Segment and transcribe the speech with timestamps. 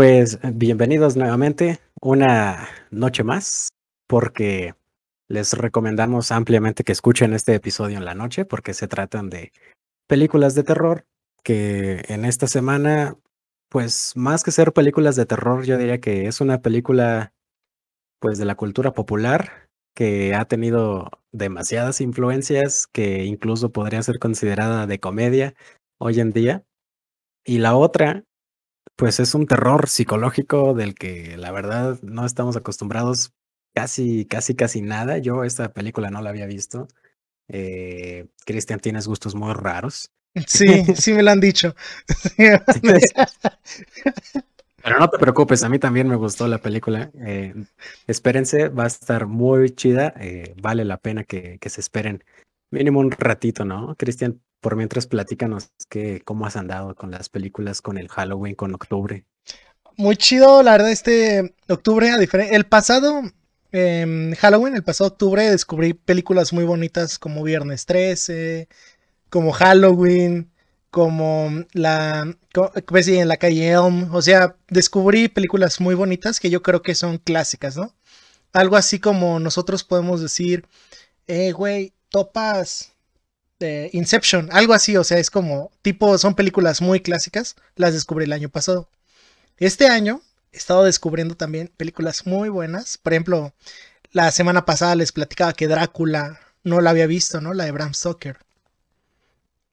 [0.00, 3.68] Pues bienvenidos nuevamente una noche más,
[4.08, 4.74] porque
[5.28, 9.52] les recomendamos ampliamente que escuchen este episodio en la noche, porque se tratan de
[10.06, 11.04] películas de terror
[11.44, 13.18] que en esta semana,
[13.68, 17.34] pues más que ser películas de terror, yo diría que es una película
[18.20, 24.86] pues de la cultura popular que ha tenido demasiadas influencias que incluso podría ser considerada
[24.86, 25.54] de comedia
[25.98, 26.64] hoy en día.
[27.44, 28.24] Y la otra
[28.96, 33.32] pues es un terror psicológico del que la verdad no estamos acostumbrados
[33.74, 35.18] casi, casi, casi nada.
[35.18, 36.88] Yo esta película no la había visto.
[37.48, 40.10] Eh, Cristian, tienes gustos muy raros.
[40.46, 41.74] Sí, sí me lo han dicho.
[44.82, 47.10] Pero no te preocupes, a mí también me gustó la película.
[47.20, 47.54] Eh,
[48.06, 50.14] espérense, va a estar muy chida.
[50.18, 52.24] eh, vale la pena que, que se esperen
[52.70, 53.94] mínimo un ratito, ¿no?
[53.96, 58.74] Cristian, por mientras platícanos que, cómo has andado con las películas, con el Halloween, con
[58.74, 59.26] octubre.
[59.96, 63.22] Muy chido, la verdad, este octubre, a diferen- el pasado
[63.72, 68.68] em, Halloween, el pasado octubre, descubrí películas muy bonitas como Viernes 13,
[69.30, 70.50] como Halloween,
[70.90, 74.14] como la, co- pues en la calle Elm.
[74.14, 77.94] O sea, descubrí películas muy bonitas que yo creo que son clásicas, ¿no?
[78.52, 80.66] Algo así como nosotros podemos decir,
[81.28, 82.89] eh, güey, topas
[83.92, 88.32] Inception, algo así, o sea, es como, tipo, son películas muy clásicas, las descubrí el
[88.32, 88.88] año pasado.
[89.58, 90.22] Este año
[90.52, 93.52] he estado descubriendo también películas muy buenas, por ejemplo,
[94.12, 97.54] la semana pasada les platicaba que Drácula no la había visto, ¿no?
[97.54, 98.38] La de Bram Stoker.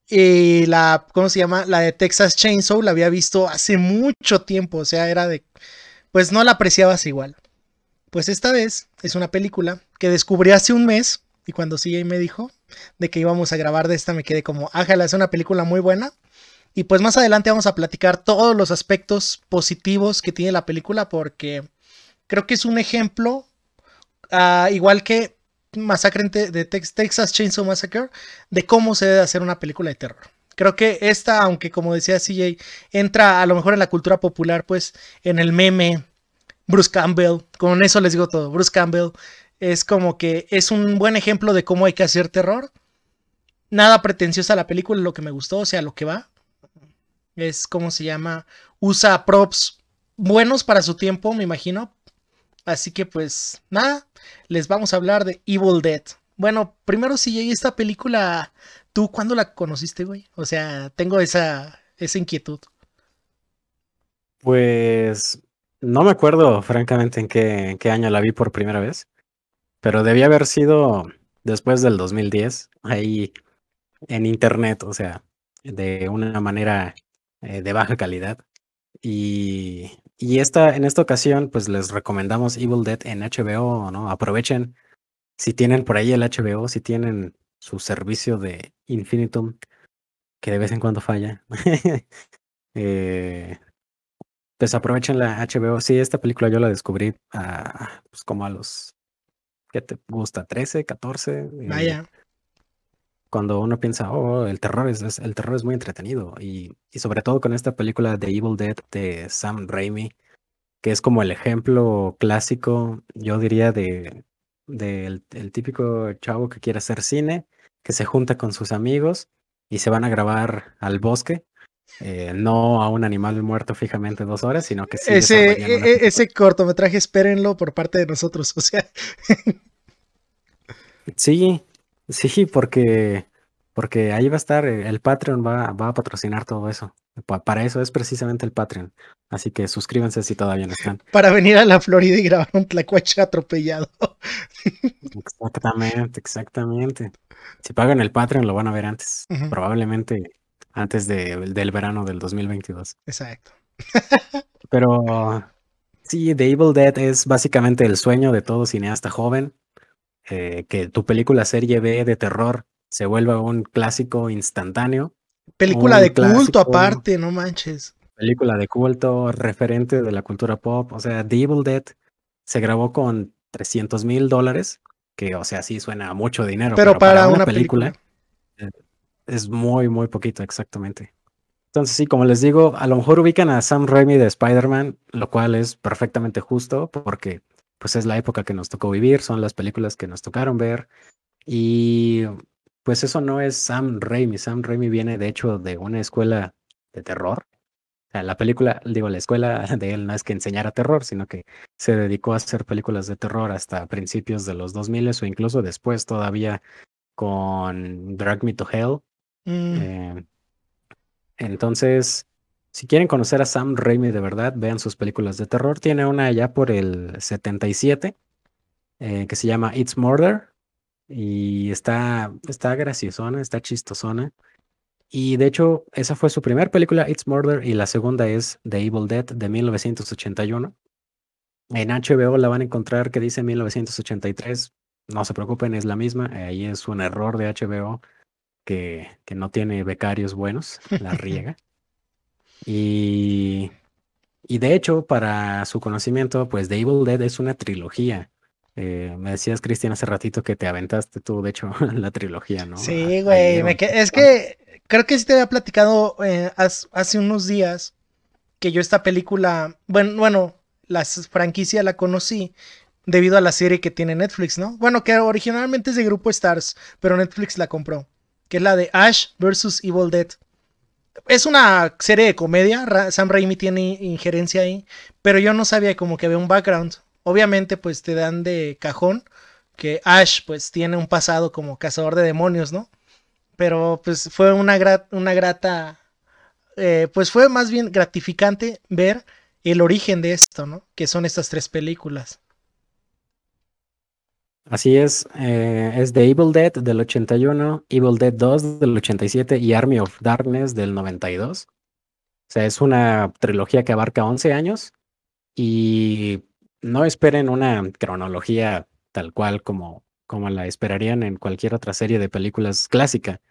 [0.09, 1.65] Y la, ¿cómo se llama?
[1.65, 5.43] La de Texas Chainsaw la había visto hace mucho tiempo, o sea, era de,
[6.11, 7.35] pues no la apreciabas igual.
[8.09, 12.19] Pues esta vez es una película que descubrí hace un mes y cuando CJ me
[12.19, 12.51] dijo
[12.97, 15.79] de que íbamos a grabar de esta me quedé como, ájala, es una película muy
[15.79, 16.11] buena.
[16.75, 21.09] Y pues más adelante vamos a platicar todos los aspectos positivos que tiene la película
[21.09, 21.67] porque
[22.27, 23.45] creo que es un ejemplo,
[24.31, 25.37] ah, igual que
[25.75, 28.09] Masacre de Tex- Texas Chainsaw Massacre,
[28.49, 30.17] de cómo se debe hacer una película de terror.
[30.55, 32.57] Creo que esta, aunque como decía CJ,
[32.91, 36.03] entra a lo mejor en la cultura popular, pues en el meme,
[36.67, 39.11] Bruce Campbell, con eso les digo todo, Bruce Campbell
[39.59, 42.71] es como que es un buen ejemplo de cómo hay que hacer terror.
[43.69, 46.29] Nada pretenciosa la película, lo que me gustó, o sea, lo que va.
[47.35, 48.45] Es como se llama,
[48.79, 49.79] usa props
[50.15, 51.93] buenos para su tiempo, me imagino.
[52.65, 54.07] Así que pues nada,
[54.47, 56.03] les vamos a hablar de Evil Dead.
[56.35, 58.53] Bueno, primero si esta película,
[58.93, 60.27] ¿tú cuándo la conociste, güey?
[60.35, 62.59] O sea, tengo esa, esa inquietud.
[64.39, 65.41] Pues
[65.81, 69.07] no me acuerdo francamente en en qué año la vi por primera vez,
[69.81, 71.07] pero debía haber sido
[71.43, 73.33] después del 2010, ahí
[74.07, 75.23] en internet, o sea,
[75.63, 76.95] de una manera
[77.41, 78.39] eh, de baja calidad.
[79.01, 84.09] Y, y esta, en esta ocasión, pues les recomendamos Evil Dead en HBO, ¿no?
[84.09, 84.75] Aprovechen
[85.37, 89.57] si tienen por ahí el HBO, si tienen su servicio de Infinitum,
[90.41, 91.45] que de vez en cuando falla.
[92.75, 93.59] eh,
[94.57, 95.81] pues aprovechen la HBO.
[95.81, 98.95] Sí, esta película yo la descubrí a, pues como a los,
[99.77, 100.45] ¿qué te gusta?
[100.45, 101.39] 13, 14.
[101.39, 102.05] eh, Vaya.
[103.29, 106.33] cuando uno piensa, oh, el terror es, es- el terror es muy entretenido.
[106.39, 110.11] Y, y sobre todo con esta película de Evil Dead de Sam Raimi,
[110.81, 114.23] que es como el ejemplo clásico, yo diría, de
[114.69, 117.45] del el típico chavo que quiere hacer cine,
[117.83, 119.29] que se junta con sus amigos
[119.69, 121.43] y se van a grabar al bosque.
[121.99, 126.07] Eh, no a un animal muerto fijamente dos horas, sino que sí ese, e- e-
[126.07, 128.53] ese cortometraje, espérenlo por parte de nosotros.
[128.57, 128.85] O sea,
[131.15, 131.63] Sí,
[132.09, 133.25] sí, porque,
[133.73, 136.93] porque ahí va a estar, eh, el Patreon va, va a patrocinar todo eso.
[137.25, 138.91] Pa- para eso es precisamente el Patreon.
[139.29, 141.01] Así que suscríbanse si todavía no están.
[141.11, 143.89] para venir a la Florida y grabar un tlacuache atropellado.
[145.17, 147.11] Exactamente, exactamente.
[147.63, 150.31] Si pagan el Patreon lo van a ver antes, probablemente
[150.77, 152.97] antes de- del verano del 2022.
[153.05, 153.51] Exacto.
[154.69, 155.43] Pero
[156.03, 159.53] sí, The Evil Dead es básicamente el sueño de todo cineasta joven,
[160.29, 165.13] eh, que tu película serie B de terror se vuelva un clásico instantáneo
[165.55, 167.95] Película de culto aparte, no manches.
[168.15, 170.91] Película de culto, referente de la cultura pop.
[170.91, 171.83] O sea, The Evil Dead
[172.43, 174.81] se grabó con 300 mil dólares,
[175.15, 176.75] que o sea, sí suena mucho dinero.
[176.75, 177.93] Pero, para, una, película,
[178.57, 178.69] eh,
[179.27, 181.13] es muy, muy poquito, exactamente.
[181.67, 185.29] Entonces, sí, como les digo, a lo mejor ubican a Sam Raimi de Spider-Man, lo
[185.29, 187.41] cual es perfectamente justo porque
[187.77, 190.89] pues es la época que nos tocó vivir, son las películas que nos tocaron ver.
[191.45, 192.23] Y
[192.83, 194.37] pues eso no es Sam Raimi.
[194.37, 196.55] Sam Raimi viene de hecho de una escuela
[196.93, 197.45] de terror.
[198.13, 201.43] La película, digo, la escuela de él no es que enseñara terror, sino que
[201.77, 206.05] se dedicó a hacer películas de terror hasta principios de los 2000 o incluso después
[206.05, 206.61] todavía
[207.15, 208.99] con Drag Me to Hell.
[209.47, 209.77] Mm.
[209.81, 210.25] Eh,
[211.37, 212.27] entonces,
[212.71, 215.79] si quieren conocer a Sam Raimi de verdad, vean sus películas de terror.
[215.79, 218.15] Tiene una ya por el 77
[218.99, 220.49] eh, que se llama It's Murder
[221.07, 224.33] y está, está graciosona, está chistosona.
[225.09, 228.79] Y de hecho, esa fue su primera película, It's Murder, y la segunda es The
[228.79, 230.75] Evil Dead de 1981.
[231.69, 234.73] En HBO la van a encontrar que dice 1983.
[235.07, 236.29] No se preocupen, es la misma.
[236.33, 238.01] Ahí es un error de HBO
[238.67, 241.55] que, que no tiene becarios buenos, la riega.
[242.65, 243.71] y,
[244.45, 248.29] y de hecho, para su conocimiento, pues The Evil Dead es una trilogía.
[248.75, 252.75] Eh, me decías, Cristian, hace ratito que te aventaste tú, de hecho, la trilogía, ¿no?
[252.75, 253.63] Sí, güey.
[253.79, 257.93] es que creo que sí te había platicado eh, hace unos días
[258.59, 260.55] que yo esta película, bueno, bueno,
[260.87, 262.53] la franquicia la conocí
[263.05, 264.77] debido a la serie que tiene Netflix, ¿no?
[264.77, 268.05] Bueno, que originalmente es de Grupo Stars, pero Netflix la compró
[268.49, 269.83] que es la de Ash vs.
[269.83, 270.27] Evil Dead.
[271.27, 274.85] Es una serie de comedia, Sam Raimi tiene injerencia ahí,
[275.21, 276.95] pero yo no sabía como que había un background.
[277.23, 279.23] Obviamente pues te dan de cajón
[279.75, 282.89] que Ash pues tiene un pasado como cazador de demonios, ¿no?
[283.55, 284.77] Pero pues fue una,
[285.11, 285.99] una grata,
[286.77, 289.25] eh, pues fue más bien gratificante ver
[289.63, 290.87] el origen de esto, ¿no?
[290.95, 292.39] Que son estas tres películas.
[294.69, 299.73] Así es, eh, es The Evil Dead del 81, Evil Dead 2 del 87 y
[299.73, 301.67] Army of Darkness del 92.
[301.69, 304.93] O sea, es una trilogía que abarca 11 años
[305.55, 306.43] y
[306.81, 312.29] no esperen una cronología tal cual como, como la esperarían en cualquier otra serie de
[312.29, 313.41] películas clásica.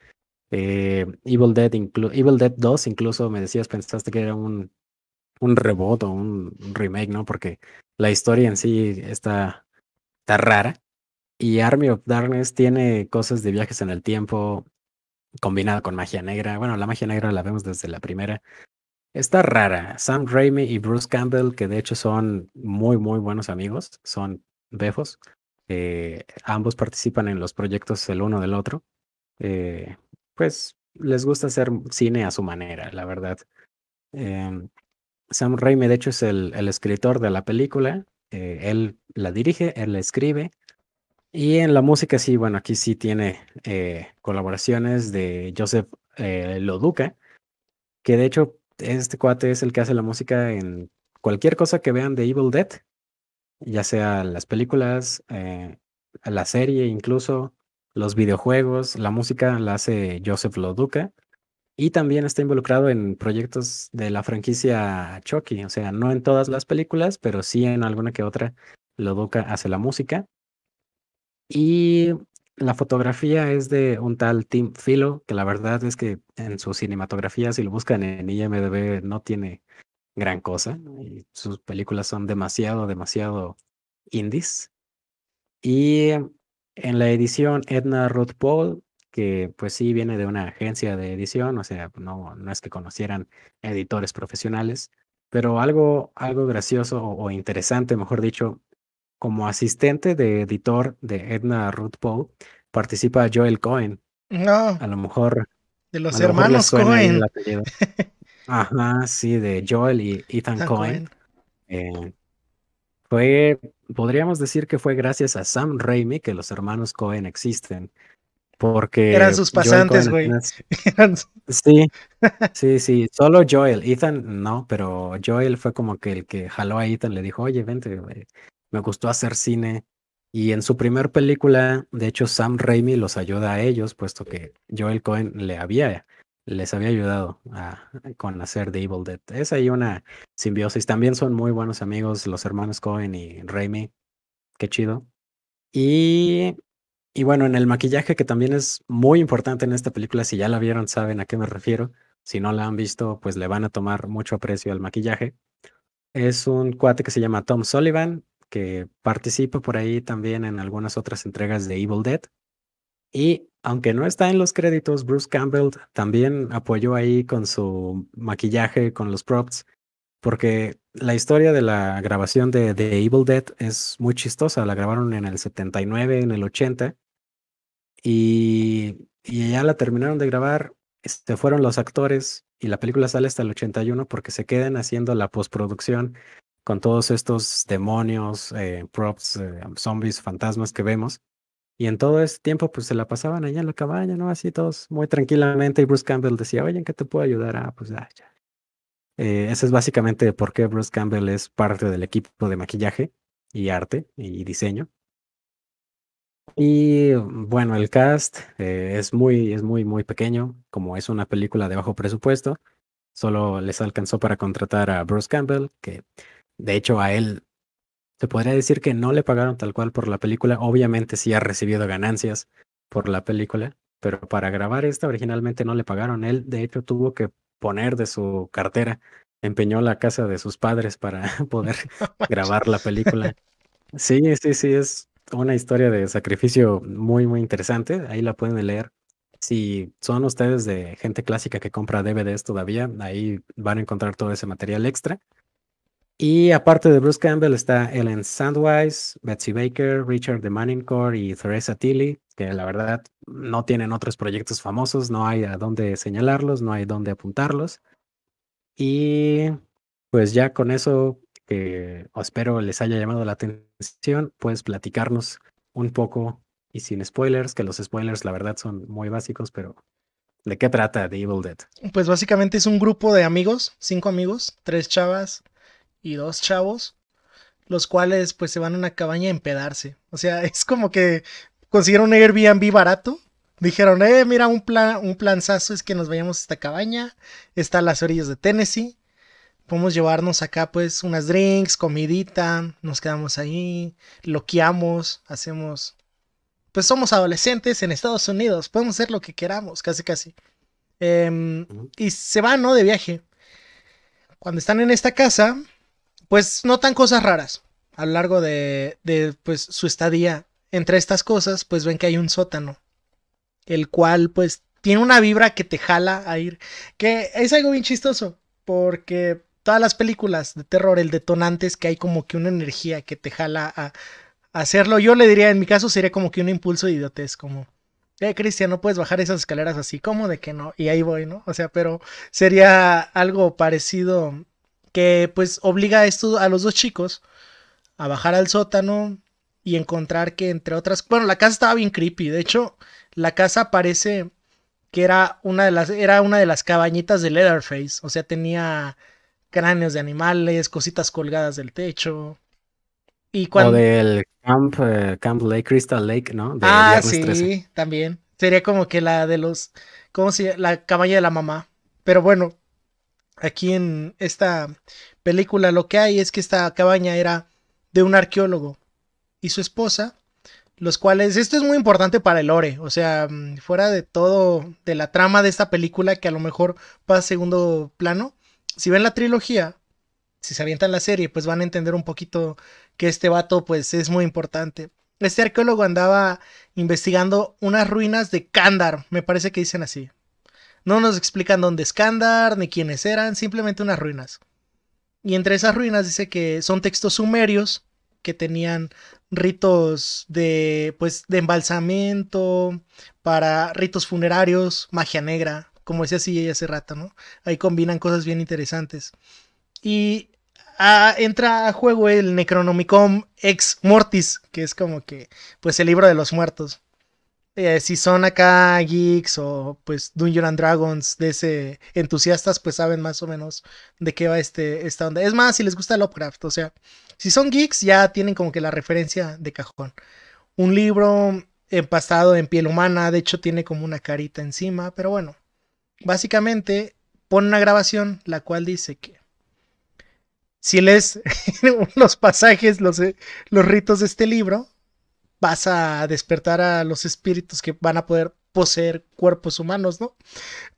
[0.50, 4.70] Eh, Evil, Dead Evil Dead 2 incluso me decías, pensaste que era un,
[5.40, 7.24] un reboot o un, un remake, ¿no?
[7.24, 7.58] Porque
[7.96, 9.66] la historia en sí está,
[10.20, 10.82] está rara.
[11.38, 14.64] Y Army of Darkness tiene cosas de viajes en el tiempo
[15.40, 16.58] combinada con magia negra.
[16.58, 18.42] Bueno, la magia negra la vemos desde la primera.
[19.12, 19.98] Está rara.
[19.98, 25.18] Sam Raimi y Bruce Campbell, que de hecho son muy, muy buenos amigos, son befos.
[25.68, 28.82] Eh, ambos participan en los proyectos el uno del otro.
[29.38, 29.96] Eh,
[30.34, 33.38] pues les gusta hacer cine a su manera, la verdad.
[34.12, 34.68] Em,
[35.30, 38.06] Sam Raimi, de hecho, es el, el escritor de la película.
[38.30, 40.50] Eh, él la dirige, él la escribe
[41.36, 45.86] y en la música sí, bueno, aquí sí tiene eh, colaboraciones de Joseph
[46.16, 47.14] eh, Loduca,
[48.02, 50.90] que de hecho este cuate es el que hace la música en
[51.20, 52.68] cualquier cosa que vean de Evil Dead,
[53.60, 55.76] ya sea las películas, eh,
[56.24, 57.52] la serie incluso,
[57.92, 61.12] los videojuegos, la música la hace Joseph Loduca.
[61.78, 66.48] Y también está involucrado en proyectos de la franquicia Chucky, o sea, no en todas
[66.48, 68.54] las películas, pero sí en alguna que otra
[68.96, 70.26] Loduca hace la música.
[71.48, 72.10] Y
[72.56, 76.74] la fotografía es de un tal Tim Philo, que la verdad es que en su
[76.74, 79.62] cinematografía, si lo buscan en IMDb, no tiene
[80.14, 80.78] gran cosa.
[81.00, 83.56] Y sus películas son demasiado, demasiado
[84.10, 84.72] indies.
[85.62, 91.12] Y en la edición, Edna Ruth Paul, que pues sí viene de una agencia de
[91.12, 93.28] edición, o sea, no, no es que conocieran
[93.62, 94.90] editores profesionales,
[95.30, 98.60] pero algo, algo gracioso o interesante, mejor dicho,
[99.18, 102.26] como asistente de editor de Edna Ruth Poe
[102.70, 104.00] participa Joel Cohen.
[104.28, 104.76] No.
[104.80, 105.48] A lo mejor.
[105.92, 107.22] De los hermanos Cohen.
[108.46, 111.08] Ajá, sí, de Joel y Ethan, Cohen.
[111.68, 112.12] Eh,
[113.08, 113.58] fue,
[113.94, 117.90] podríamos decir que fue gracias a Sam Raimi que los hermanos Cohen existen.
[118.58, 119.14] Porque.
[119.14, 120.30] Eran sus pasantes, güey.
[121.48, 121.88] Sí,
[122.52, 123.08] sí, sí.
[123.12, 123.82] Solo Joel.
[123.84, 127.62] Ethan no, pero Joel fue como que el que jaló a Ethan, le dijo, oye,
[127.62, 128.26] vente, güey
[128.76, 129.84] me gustó hacer cine.
[130.32, 134.52] Y en su primer película, de hecho, Sam Raimi los ayuda a ellos, puesto que
[134.76, 136.06] Joel Cohen le había,
[136.46, 139.20] les había ayudado a, con hacer The Evil Dead.
[139.32, 140.04] Es ahí una
[140.36, 140.86] simbiosis.
[140.86, 143.90] También son muy buenos amigos los hermanos Cohen y Raimi.
[144.58, 145.06] Qué chido.
[145.72, 146.56] Y,
[147.14, 150.48] Y bueno, en el maquillaje, que también es muy importante en esta película, si ya
[150.48, 151.92] la vieron, saben a qué me refiero.
[152.24, 155.34] Si no la han visto, pues le van a tomar mucho aprecio al maquillaje.
[156.14, 160.96] Es un cuate que se llama Tom Sullivan, que participa por ahí también en algunas
[160.96, 162.20] otras entregas de Evil Dead.
[163.12, 168.92] Y aunque no está en los créditos, Bruce Campbell también apoyó ahí con su maquillaje,
[168.92, 169.66] con los props,
[170.20, 174.66] porque la historia de la grabación de, de Evil Dead es muy chistosa.
[174.66, 176.96] La grabaron en el 79, en el 80
[178.08, 183.42] y, ya la terminaron de grabar, se fueron los actores y la película sale hasta
[183.42, 186.14] el 81 porque se quedan haciendo la postproducción
[186.66, 191.20] con todos estos demonios, eh, props, eh, zombies, fantasmas que vemos.
[191.78, 194.30] Y en todo ese tiempo, pues se la pasaban allá en la cabaña, ¿no?
[194.30, 195.82] Así todos muy tranquilamente.
[195.82, 197.56] Y Bruce Campbell decía, oye, ¿en qué te puedo ayudar?
[197.56, 198.34] Ah, pues ah, ya.
[199.16, 203.12] Eh, ese es básicamente por qué Bruce Campbell es parte del equipo de maquillaje
[203.52, 204.88] y arte y diseño.
[206.56, 211.76] Y bueno, el cast es muy, es muy, muy pequeño, como es una película de
[211.76, 212.56] bajo presupuesto.
[213.12, 216.02] Solo les alcanzó para contratar a Bruce Campbell, que
[216.58, 217.42] de hecho a él
[218.18, 220.58] se podría decir que no le pagaron tal cual por la película.
[220.60, 222.48] Obviamente sí ha recibido ganancias
[222.88, 226.24] por la película, pero para grabar esta originalmente no le pagaron.
[226.24, 229.00] Él de hecho tuvo que poner de su cartera,
[229.42, 231.76] empeñó la casa de sus padres para poder
[232.30, 233.34] grabar la película.
[233.96, 238.02] Sí, sí, sí, es una historia de sacrificio muy, muy interesante.
[238.08, 238.92] Ahí la pueden leer.
[239.40, 244.32] Si son ustedes de gente clásica que compra DVDs todavía, ahí van a encontrar todo
[244.32, 245.20] ese material extra.
[246.18, 251.74] Y aparte de Bruce Campbell está Ellen Sandwise, Betsy Baker, Richard de Manningcore y Theresa
[251.74, 256.72] Tilly, que la verdad no tienen otros proyectos famosos, no hay a dónde señalarlos, no
[256.72, 257.82] hay dónde apuntarlos.
[258.76, 259.50] Y
[260.10, 265.38] pues ya con eso que espero les haya llamado la atención, puedes platicarnos
[265.74, 266.40] un poco
[266.72, 269.76] y sin spoilers, que los spoilers la verdad son muy básicos, pero
[270.46, 271.58] ¿de qué trata The Evil Dead?
[271.92, 275.42] Pues básicamente es un grupo de amigos, cinco amigos, tres chavas
[276.06, 276.96] y dos chavos,
[277.66, 279.96] los cuales pues se van a una cabaña a empedarse.
[280.10, 281.24] O sea, es como que
[281.68, 283.20] consiguieron un Airbnb barato.
[283.58, 287.16] Dijeron, eh, mira, un plan, un planzazo es que nos vayamos a esta cabaña.
[287.54, 288.98] Está a las orillas de Tennessee
[289.66, 295.96] podemos llevarnos acá pues unas drinks, comidita, nos quedamos ahí, loqueamos, hacemos...
[296.72, 300.34] Pues somos adolescentes en Estados Unidos, podemos hacer lo que queramos, casi casi.
[301.00, 302.74] Em, y se van, ¿no?
[302.74, 303.22] De viaje.
[304.38, 305.56] Cuando están en esta casa,
[306.28, 307.62] pues notan cosas raras.
[307.96, 312.18] A lo largo de, de pues, su estadía entre estas cosas, pues ven que hay
[312.18, 312.78] un sótano.
[313.64, 316.58] El cual, pues, tiene una vibra que te jala a ir.
[316.96, 318.38] Que es algo bien chistoso.
[318.64, 323.02] Porque todas las películas de terror, el detonante es que hay como que una energía
[323.02, 323.92] que te jala a,
[324.52, 324.98] hacerlo.
[325.00, 327.66] Yo le diría, en mi caso sería como que un impulso de idiotez, como,
[328.20, 330.72] eh, Cristian, no puedes bajar esas escaleras así, ¿cómo de que no?
[330.76, 331.42] Y ahí voy, ¿no?
[331.46, 334.44] O sea, pero sería algo parecido
[334.96, 337.20] que pues obliga a, esto, a los dos chicos
[337.98, 339.18] a bajar al sótano
[339.62, 342.78] y encontrar que entre otras, bueno, la casa estaba bien creepy, de hecho,
[343.12, 344.30] la casa parece
[344.90, 348.96] que era una de las era una de las cabañitas de Leatherface, o sea, tenía
[349.50, 352.38] cráneos de animales, cositas colgadas del techo.
[353.32, 353.72] Y cuando...
[353.72, 356.58] O del Camp, eh, Camp Lake, Crystal Lake, ¿no?
[356.62, 358.18] ah, sí, también.
[358.38, 359.72] Sería como que la de los,
[360.12, 360.56] ¿cómo se llama?
[360.56, 361.68] La cabaña de la mamá.
[362.02, 362.54] Pero bueno,
[363.36, 364.68] aquí en esta
[365.22, 367.48] película lo que hay es que esta cabaña era
[367.92, 368.78] de un arqueólogo
[369.40, 370.16] y su esposa,
[370.76, 374.74] los cuales, esto es muy importante para el lore, o sea, mm, fuera de todo,
[374.84, 376.76] de la trama de esta película que a lo mejor
[377.06, 378.34] pasa a segundo plano,
[378.76, 379.76] si ven la trilogía,
[380.40, 382.56] si se avientan la serie, pues van a entender un poquito
[382.96, 384.90] que este vato pues es muy importante.
[385.18, 386.40] Este arqueólogo andaba
[386.74, 390.10] investigando unas ruinas de Kandar, me parece que dicen así.
[390.86, 391.92] No nos explican dónde es
[392.56, 394.40] ni quiénes eran, simplemente unas ruinas.
[395.22, 397.84] Y entre esas ruinas dice que son textos sumerios
[398.22, 398.90] que tenían
[399.32, 402.80] ritos de pues de embalsamiento
[403.22, 407.14] para ritos funerarios, magia negra, como decía así hace rato, ¿no?
[407.44, 409.12] Ahí combinan cosas bien interesantes.
[409.82, 410.30] Y
[410.78, 415.28] ah, entra a juego el Necronomicon Ex Mortis, que es como que,
[415.60, 416.80] pues, el libro de los muertos.
[417.56, 423.00] Eh, si son acá geeks o pues Dungeons and Dragons de ese entusiastas, pues saben
[423.00, 423.64] más o menos
[423.98, 425.22] de qué va este, esta onda.
[425.22, 426.74] Es más, si les gusta Lovecraft, o sea,
[427.16, 429.94] si son geeks ya tienen como que la referencia de cajón.
[430.56, 435.36] Un libro empastado en piel humana, de hecho tiene como una carita encima, pero bueno,
[436.04, 436.94] básicamente
[437.28, 439.18] pone una grabación la cual dice que
[440.60, 441.20] si lees
[441.96, 443.00] los pasajes, los,
[443.50, 444.68] los ritos de este libro,
[445.40, 450.16] vas a despertar a los espíritus que van a poder poseer cuerpos humanos, ¿no?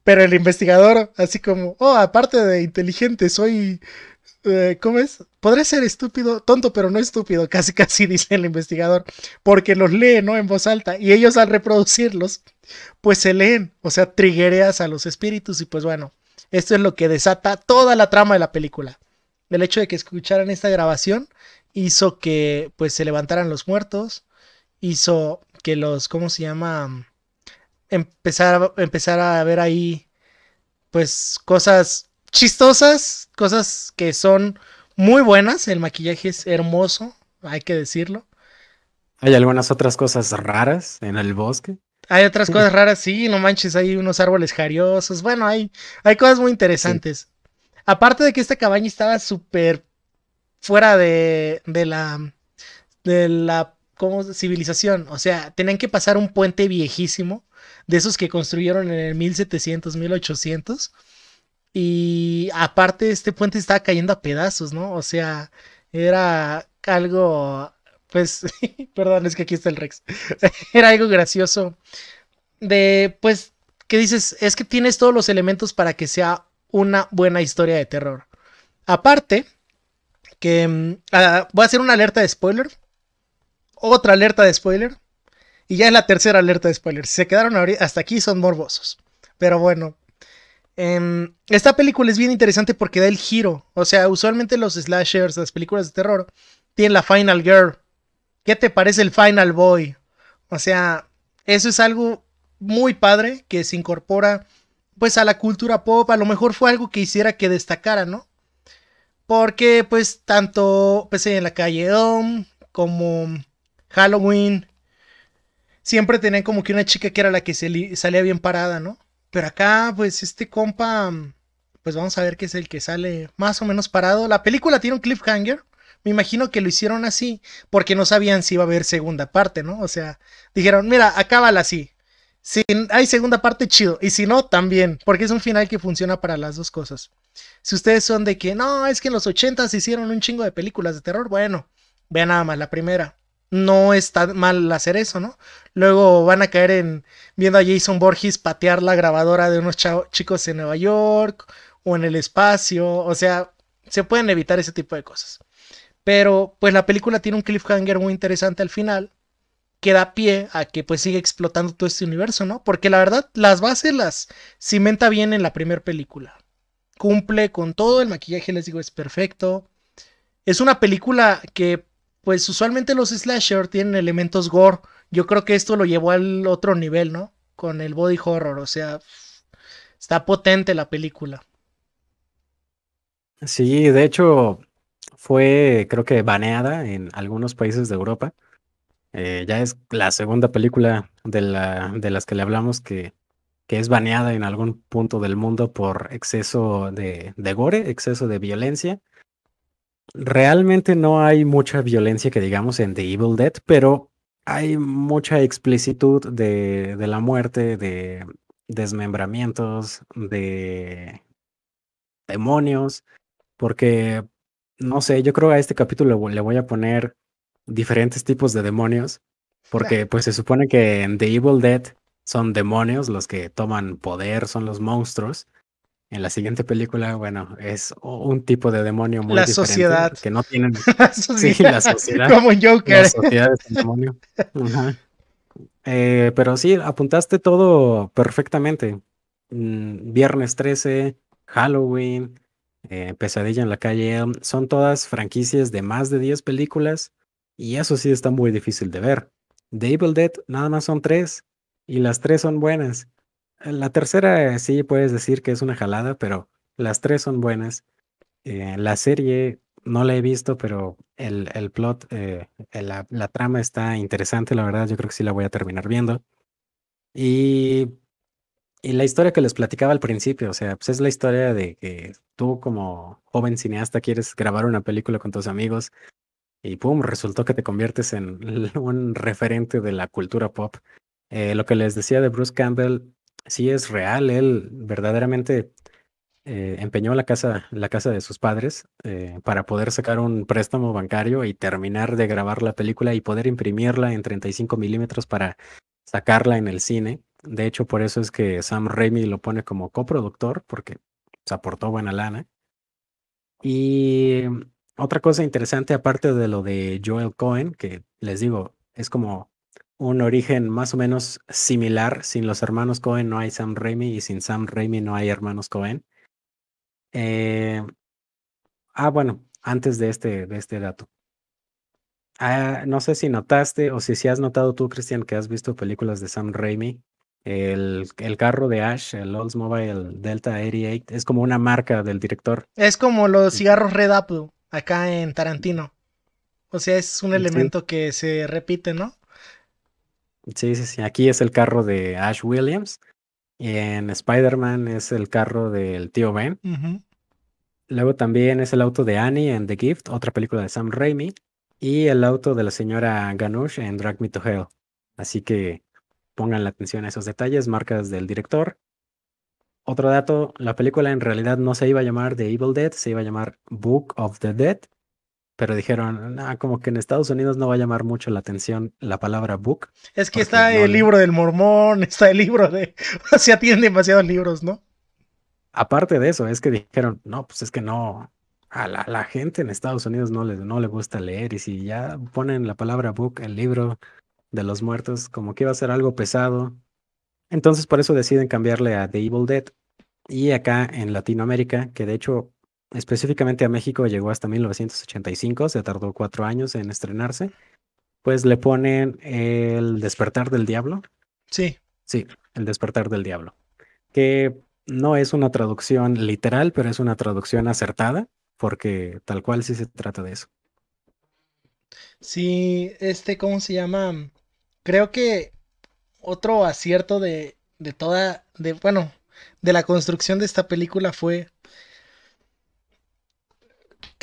[0.04, 3.80] Pero el investigador, así como, oh, aparte de inteligente, soy
[4.44, 5.24] eh, ¿cómo es?
[5.40, 9.04] Podré ser estúpido, tonto, pero no estúpido, casi casi dice el investigador,
[9.42, 10.36] porque los lee, ¿no?
[10.36, 12.42] En voz alta, y ellos al reproducirlos,
[13.00, 16.12] pues se leen, o sea, triguereas a los espíritus, y pues bueno,
[16.50, 18.98] esto es lo que desata toda la trama de la película.
[19.50, 21.28] El hecho de que escucharan esta grabación
[21.72, 24.24] hizo que, pues, se levantaran los muertos,
[24.80, 27.06] hizo que los, ¿cómo se llama?
[27.88, 30.08] Empezar, empezar a ver ahí,
[30.90, 34.58] pues, cosas chistosas, cosas que son
[34.96, 35.68] muy buenas.
[35.68, 38.26] El maquillaje es hermoso, hay que decirlo.
[39.20, 41.78] ¿Hay algunas otras cosas raras en el bosque?
[42.08, 45.22] Hay otras cosas raras, sí, no manches, hay unos árboles jariosos.
[45.22, 45.70] Bueno, hay,
[46.04, 47.28] hay cosas muy interesantes.
[47.86, 49.84] Aparte de que esta cabaña estaba súper
[50.60, 52.32] fuera de, de la
[53.04, 55.06] de la ¿cómo, civilización.
[55.10, 57.44] O sea, tenían que pasar un puente viejísimo,
[57.86, 60.92] de esos que construyeron en el 1700, 1800
[61.72, 64.92] y aparte, este puente estaba cayendo a pedazos, ¿no?
[64.92, 65.50] O sea,
[65.92, 67.72] era algo,
[68.10, 68.46] pues,
[68.94, 70.02] perdón, es que aquí está el Rex.
[70.72, 71.76] era algo gracioso.
[72.60, 73.52] De, pues,
[73.86, 77.86] que dices, es que tienes todos los elementos para que sea una buena historia de
[77.86, 78.26] terror.
[78.86, 79.46] Aparte,
[80.40, 82.68] que mm, ah, voy a hacer una alerta de spoiler.
[83.80, 84.96] Otra alerta de spoiler.
[85.68, 87.06] Y ya es la tercera alerta de spoiler.
[87.06, 88.98] Si se quedaron hasta aquí son morbosos.
[89.38, 89.96] Pero bueno,
[90.80, 93.66] Em, esta película es bien interesante porque da el giro.
[93.74, 96.28] O sea, usualmente los slashers, las películas de terror,
[96.74, 97.78] tienen la Final Girl.
[98.44, 99.96] ¿Qué te parece el Final Boy?
[100.48, 101.08] O sea,
[101.46, 102.24] eso es algo
[102.60, 104.46] muy padre que se incorpora
[105.00, 106.08] pues a la cultura pop.
[106.12, 108.28] A lo mejor fue algo que hiciera que destacara, ¿no?
[109.26, 113.26] Porque pues tanto pues, en la calle Dom como
[113.90, 114.66] Halloween
[115.82, 118.98] siempre tenían como que una chica que era la que salía bien parada, ¿no?
[119.30, 121.10] Pero acá, pues este compa,
[121.82, 124.28] pues vamos a ver qué es el que sale más o menos parado.
[124.28, 125.64] La película tiene un cliffhanger.
[126.04, 129.62] Me imagino que lo hicieron así porque no sabían si iba a haber segunda parte,
[129.62, 129.80] ¿no?
[129.80, 130.18] O sea,
[130.54, 131.90] dijeron, mira, acábala así.
[132.42, 133.98] Si hay segunda parte, chido.
[134.00, 134.98] Y si no, también.
[135.04, 137.10] Porque es un final que funciona para las dos cosas.
[137.62, 140.44] Si ustedes son de que, no, es que en los 80 se hicieron un chingo
[140.44, 141.68] de películas de terror, bueno,
[142.08, 143.17] vean nada más la primera
[143.50, 145.38] no está mal hacer eso, ¿no?
[145.74, 147.04] Luego van a caer en
[147.36, 149.76] viendo a Jason Borges patear la grabadora de unos
[150.10, 151.50] chicos en Nueva York
[151.84, 153.52] o en el espacio, o sea,
[153.88, 155.38] se pueden evitar ese tipo de cosas.
[156.04, 159.12] Pero pues la película tiene un cliffhanger muy interesante al final
[159.80, 162.64] que da pie a que pues siga explotando todo este universo, ¿no?
[162.64, 164.28] Porque la verdad las bases las
[164.60, 166.36] cimenta bien en la primera película.
[166.98, 169.70] Cumple con todo, el maquillaje les digo es perfecto.
[170.46, 171.87] Es una película que
[172.28, 174.80] pues usualmente los slasher tienen elementos gore.
[175.10, 177.32] Yo creo que esto lo llevó al otro nivel, ¿no?
[177.56, 179.00] Con el body horror, o sea,
[179.98, 181.42] está potente la película.
[183.40, 184.58] Sí, de hecho,
[185.16, 188.34] fue creo que baneada en algunos países de Europa.
[189.14, 193.14] Eh, ya es la segunda película de, la, de las que le hablamos que,
[193.66, 198.38] que, es baneada en algún punto del mundo por exceso de, de gore, exceso de
[198.38, 199.00] violencia
[200.14, 204.10] Realmente no hay mucha violencia que digamos en The Evil Dead, pero
[204.44, 208.24] hay mucha explicitud de, de la muerte, de
[208.68, 211.22] desmembramientos, de
[212.26, 213.04] demonios,
[213.56, 214.24] porque,
[214.78, 217.16] no sé, yo creo a este capítulo le voy a poner
[217.66, 219.20] diferentes tipos de demonios,
[219.70, 221.82] porque pues se supone que en The Evil Dead
[222.24, 225.48] son demonios los que toman poder, son los monstruos,
[226.10, 230.12] en la siguiente película, bueno, es un tipo de demonio muy la sociedad.
[230.12, 231.54] que no tienen la sociedad.
[231.54, 232.30] Sí, la sociedad.
[232.30, 233.02] Como Joker.
[233.02, 234.16] La sociedad es un demonio.
[235.84, 239.00] Eh, pero sí, apuntaste todo perfectamente.
[239.50, 241.16] Mm, Viernes 13,
[241.46, 242.38] Halloween,
[242.88, 247.12] eh, Pesadilla en la calle, son todas franquicias de más de 10 películas
[247.56, 249.30] y eso sí está muy difícil de ver.
[249.76, 251.44] The Evil Dead nada más son tres
[251.86, 253.08] y las tres son buenas.
[253.60, 257.84] La tercera sí puedes decir que es una jalada, pero las tres son buenas.
[258.44, 263.60] Eh, la serie no la he visto, pero el, el plot, eh, la, la, trama
[263.60, 264.88] está interesante, la verdad.
[264.88, 266.22] Yo creo que sí la voy a terminar viendo.
[267.14, 267.88] Y,
[268.82, 271.74] y la historia que les platicaba al principio, o sea, pues es la historia de
[271.76, 275.90] que tú como joven cineasta quieres grabar una película con tus amigos
[276.62, 278.38] y pum, resultó que te conviertes en
[278.78, 280.76] un referente de la cultura pop.
[281.30, 283.02] Eh, lo que les decía de Bruce Campbell
[283.48, 285.72] sí es real, él verdaderamente
[286.44, 290.92] eh, empeñó la casa, la casa de sus padres eh, para poder sacar un préstamo
[290.94, 295.58] bancario y terminar de grabar la película y poder imprimirla en 35 milímetros para
[296.06, 297.20] sacarla en el cine.
[297.42, 300.96] De hecho, por eso es que Sam Raimi lo pone como coproductor, porque
[301.44, 302.46] se aportó buena lana.
[303.62, 304.44] Y
[304.96, 309.50] otra cosa interesante, aparte de lo de Joel Cohen, que les digo, es como
[309.98, 312.24] un origen más o menos similar.
[312.24, 315.68] Sin los hermanos Cohen no hay Sam Raimi y sin Sam Raimi no hay hermanos
[315.68, 316.04] Cohen.
[317.12, 317.84] Eh,
[318.94, 321.08] ah, bueno, antes de este, de este dato.
[322.38, 325.74] Ah, no sé si notaste o si, si has notado tú, Cristian, que has visto
[325.74, 327.02] películas de Sam Raimi.
[327.44, 332.66] El, el carro de Ash, el Oldsmobile Delta 88, es como una marca del director.
[332.76, 335.94] Es como los cigarros Red Apple acá en Tarantino.
[336.70, 339.17] O sea, es un elemento que se repite, ¿no?
[340.54, 341.02] Sí, sí, sí.
[341.02, 343.00] Aquí es el carro de Ash Williams.
[343.58, 346.60] Y en Spider-Man es el carro del tío Ben.
[347.88, 351.34] Luego también es el auto de Annie en The Gift, otra película de Sam Raimi.
[351.80, 354.66] Y el auto de la señora Ganush en Drag Me to Hell.
[355.16, 355.82] Así que
[356.34, 358.78] pongan la atención a esos detalles, marcas del director.
[359.84, 363.10] Otro dato, la película en realidad no se iba a llamar The Evil Dead, se
[363.10, 364.80] iba a llamar Book of the Dead
[365.58, 369.18] pero dijeron, como que en Estados Unidos no va a llamar mucho la atención la
[369.18, 369.88] palabra book.
[370.14, 372.94] Es que está el libro del mormón, está el libro de...
[373.32, 374.80] O sea, tienen demasiados libros, ¿no?
[375.72, 378.30] Aparte de eso, es que dijeron, no, pues es que no,
[378.70, 382.20] a la, gente en Estados Unidos no le, no le gusta leer y si ya
[382.32, 383.98] ponen la palabra book, el libro
[384.52, 386.72] de los muertos, como que iba a ser algo pesado.
[387.50, 389.64] Entonces por eso deciden cambiarle a The Evil Dead.
[390.28, 392.52] Y acá en Latinoamérica, que de hecho
[392.92, 397.50] específicamente a México llegó hasta 1985, se tardó cuatro años en estrenarse,
[398.22, 401.02] pues le ponen el despertar del diablo.
[401.50, 401.78] Sí.
[402.04, 403.54] Sí, el despertar del diablo,
[404.12, 409.74] que no es una traducción literal, pero es una traducción acertada, porque tal cual sí
[409.74, 410.46] se trata de eso.
[412.20, 414.30] Sí, este, ¿cómo se llama?
[414.82, 415.52] Creo que
[416.20, 419.12] otro acierto de, de toda, de, bueno,
[419.62, 421.50] de la construcción de esta película fue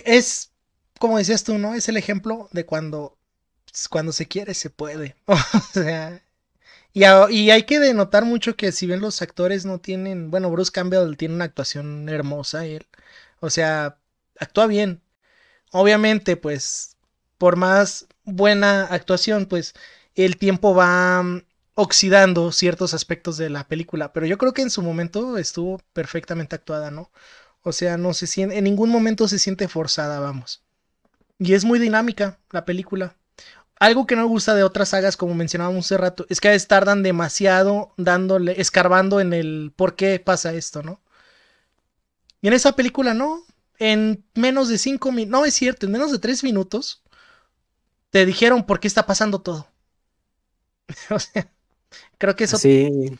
[0.06, 0.52] es,
[1.00, 1.74] como decías tú, ¿no?
[1.76, 3.18] Es el ejemplo de cuando,
[3.90, 5.16] cuando se quiere, se puede.
[5.28, 5.38] o
[5.74, 6.22] sea,
[6.94, 10.72] y, y, hay que denotar mucho que si bien los actores no tienen, bueno, Bruce
[10.72, 12.88] Campbell tiene una actuación hermosa, él,
[13.42, 13.98] o sea,
[14.40, 15.02] actúa bien.
[15.72, 16.98] Obviamente, pues,
[17.38, 19.74] por más buena actuación, pues,
[20.16, 21.44] el tiempo va mm,
[21.76, 26.56] oxidando ciertos aspectos de la película, pero yo creo que en su momento estuvo perfectamente
[26.56, 27.12] actuada, ¿no?
[27.68, 30.62] O sea, no se siente, en ningún momento se siente forzada, vamos.
[31.40, 33.16] Y es muy dinámica la película.
[33.80, 36.52] Algo que no me gusta de otras sagas, como mencionábamos hace rato, es que a
[36.52, 41.02] veces tardan demasiado dándole, escarbando en el por qué pasa esto, ¿no?
[42.40, 43.44] Y en esa película no.
[43.80, 47.02] En menos de cinco minutos, no es cierto, en menos de tres minutos,
[48.12, 49.68] te dijeron por qué está pasando todo.
[51.10, 51.52] o sea,
[52.20, 52.60] creo que eso.
[52.60, 53.18] Sí,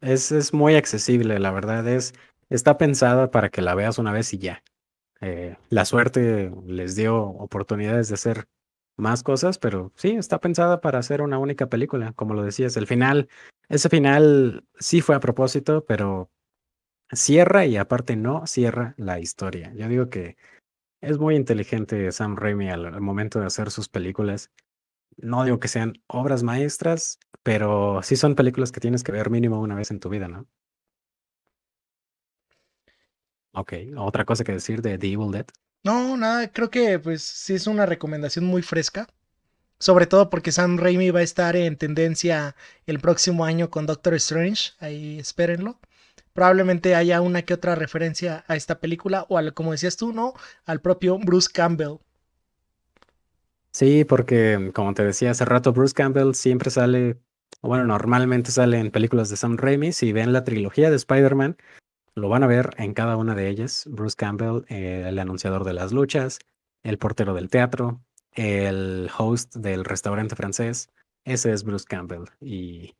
[0.00, 1.88] es, es muy accesible, la verdad.
[1.88, 2.14] Es,
[2.50, 4.62] está pensada para que la veas una vez y ya.
[5.20, 8.46] Eh, la suerte les dio oportunidades de hacer
[8.96, 12.76] más cosas, pero sí, está pensada para hacer una única película, como lo decías.
[12.76, 13.28] El final,
[13.68, 16.30] ese final sí fue a propósito, pero
[17.12, 19.72] cierra y aparte no cierra la historia.
[19.74, 20.36] Yo digo que
[21.00, 24.50] es muy inteligente Sam Raimi al, momento de hacer sus películas.
[25.16, 29.60] No digo que sean obras maestras, pero sí son películas que tienes que ver mínimo
[29.60, 30.46] una vez en tu vida, ¿no?
[33.54, 35.46] Ok, ¿otra cosa que decir de The Evil Dead?
[35.84, 39.06] No, nada, creo que pues sí es una recomendación muy fresca.
[39.78, 44.14] Sobre todo porque Sam Raimi va a estar en tendencia el próximo año con Doctor
[44.14, 44.72] Strange.
[44.78, 45.78] Ahí espérenlo.
[46.32, 50.34] Probablemente haya una que otra referencia a esta película o al, como decías tú, ¿no?
[50.64, 51.98] Al propio Bruce Campbell.
[53.72, 57.18] Sí, porque como te decía hace rato, Bruce Campbell siempre sale,
[57.60, 59.92] bueno, normalmente sale en películas de Sam Raimi.
[59.92, 61.56] Si ven la trilogía de Spider-Man,
[62.14, 63.84] lo van a ver en cada una de ellas.
[63.90, 66.38] Bruce Campbell, eh, el anunciador de las luchas,
[66.82, 70.88] el portero del teatro, el host del restaurante francés.
[71.24, 72.24] Ese es Bruce Campbell.
[72.40, 72.94] Y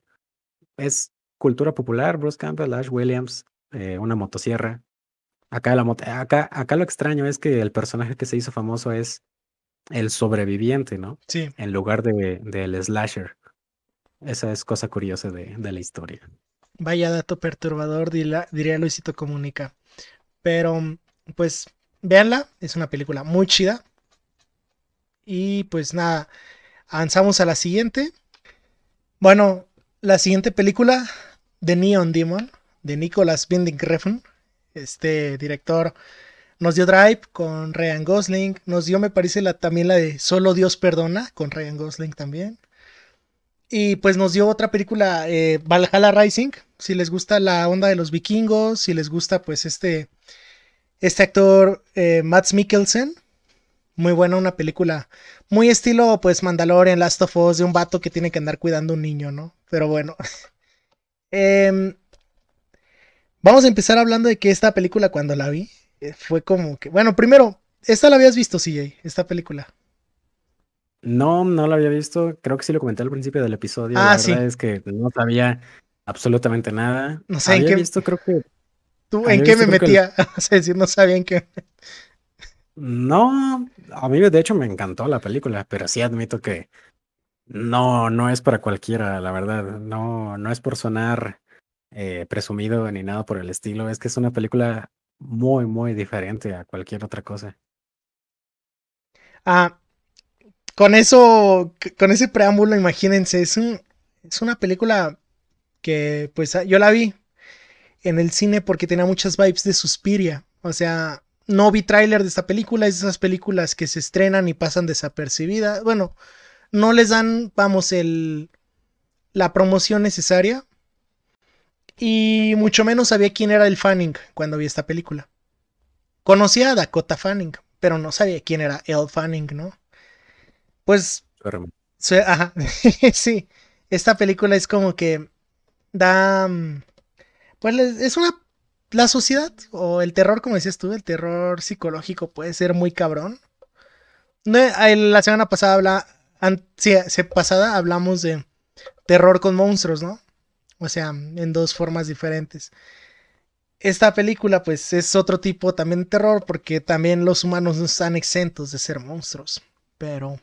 [0.77, 4.83] es cultura popular, Bruce Campbell, Ash Williams, eh, una motosierra.
[5.51, 5.83] Acá, la
[6.21, 9.23] acá, acá lo extraño es que el personaje que se hizo famoso es
[9.91, 11.19] el sobreviviente, ¿no?
[11.29, 11.51] Sí.
[11.57, 13.37] En lugar de del slasher.
[14.21, 16.29] Esa es cosa curiosa de, de la historia.
[16.79, 19.75] Vaya dato perturbador, diría Luisito Comunica.
[20.43, 20.99] Pero,
[21.37, 21.67] pues,
[22.03, 23.85] véanla, es una película muy chida.
[25.25, 26.29] Y pues nada,
[26.89, 28.13] avanzamos a la siguiente.
[29.21, 29.67] Bueno,
[30.01, 31.09] la siguiente película,
[31.65, 32.51] The Neon Demon,
[32.83, 34.23] de Nicholas Winding Refn.
[34.75, 35.95] este director
[36.59, 40.55] nos dio Drive con Ryan Gosling, nos dio me parece la, también la de Solo
[40.55, 42.59] Dios perdona con Ryan Gosling también.
[43.77, 47.97] Y pues nos dio otra película, eh, Valhalla Rising, si les gusta la onda de
[47.97, 50.09] los vikingos, si les gusta pues este,
[51.01, 53.17] este actor eh, Mikkelsen,
[53.97, 55.09] muy buena una película,
[55.51, 58.93] muy estilo pues Mandalorian, Last of Us, de un vato que tiene que andar cuidando
[58.93, 59.57] a un niño, ¿no?
[59.69, 60.17] Pero bueno.
[61.33, 61.97] Em,
[63.43, 65.69] vamos a empezar hablando de que esta película cuando la vi
[66.01, 69.67] eh, fue como que, bueno, primero, ¿esta la habías visto, CJ, esta película?
[71.05, 72.39] No, no la había visto.
[72.41, 73.99] Creo que sí lo comenté al principio del episodio.
[73.99, 75.61] Ah, la verdad es que no sabía
[76.07, 77.23] absolutamente nada.
[77.29, 77.75] No sé en qué.
[77.75, 78.43] visto, creo que.
[79.11, 80.13] ¿Tú en qué me metía?
[80.39, 81.49] Sea, decir, no sabía en qué.
[82.75, 86.71] No, a mí de hecho me encantó la película, pero sí admito que
[87.47, 89.79] no, no es para cualquiera, la verdad.
[89.79, 91.41] No, no es por sonar
[91.91, 93.89] eh, presumido ni nada por el estilo.
[93.89, 97.57] Es que es una película muy, muy diferente a cualquier otra cosa.
[99.45, 99.79] Ah,
[100.75, 103.81] con eso, con ese preámbulo, imagínense, es, un,
[104.29, 105.19] es una película
[105.81, 107.15] que pues yo la vi
[108.03, 110.45] en el cine porque tenía muchas vibes de Suspiria.
[110.63, 114.49] O sea, no vi tráiler de esta película, es de esas películas que se estrenan
[114.49, 115.83] y pasan desapercibidas.
[115.85, 116.17] Bueno,
[116.73, 118.51] no les dan, vamos, el,
[119.33, 120.65] la promoción necesaria.
[121.97, 125.29] Y mucho menos sabía quién era el Fanning cuando vi esta película.
[126.25, 129.79] Conocía a Dakota Fanning, pero no sabía quién era El Fanning, ¿no?
[130.85, 131.25] Pues.
[132.27, 132.53] ajá,
[133.13, 133.49] sí.
[133.91, 135.31] Esta película es como que
[135.93, 136.49] da.
[136.49, 136.83] Mm,
[137.61, 138.31] pues es una.
[138.91, 143.41] La sociedad o el terror, como decías tú, el terror psicológico puede ser muy cabrón.
[144.45, 146.07] la semana pasada habla,
[146.77, 146.95] sí,
[147.35, 148.45] pasada hablamos de
[149.07, 150.21] terror con monstruos, ¿no?
[150.79, 152.71] O sea, en dos formas diferentes.
[153.81, 158.17] Esta película, pues, es otro tipo también de terror, porque también los humanos no están
[158.17, 159.63] exentos de ser monstruos.
[159.99, 160.41] Pero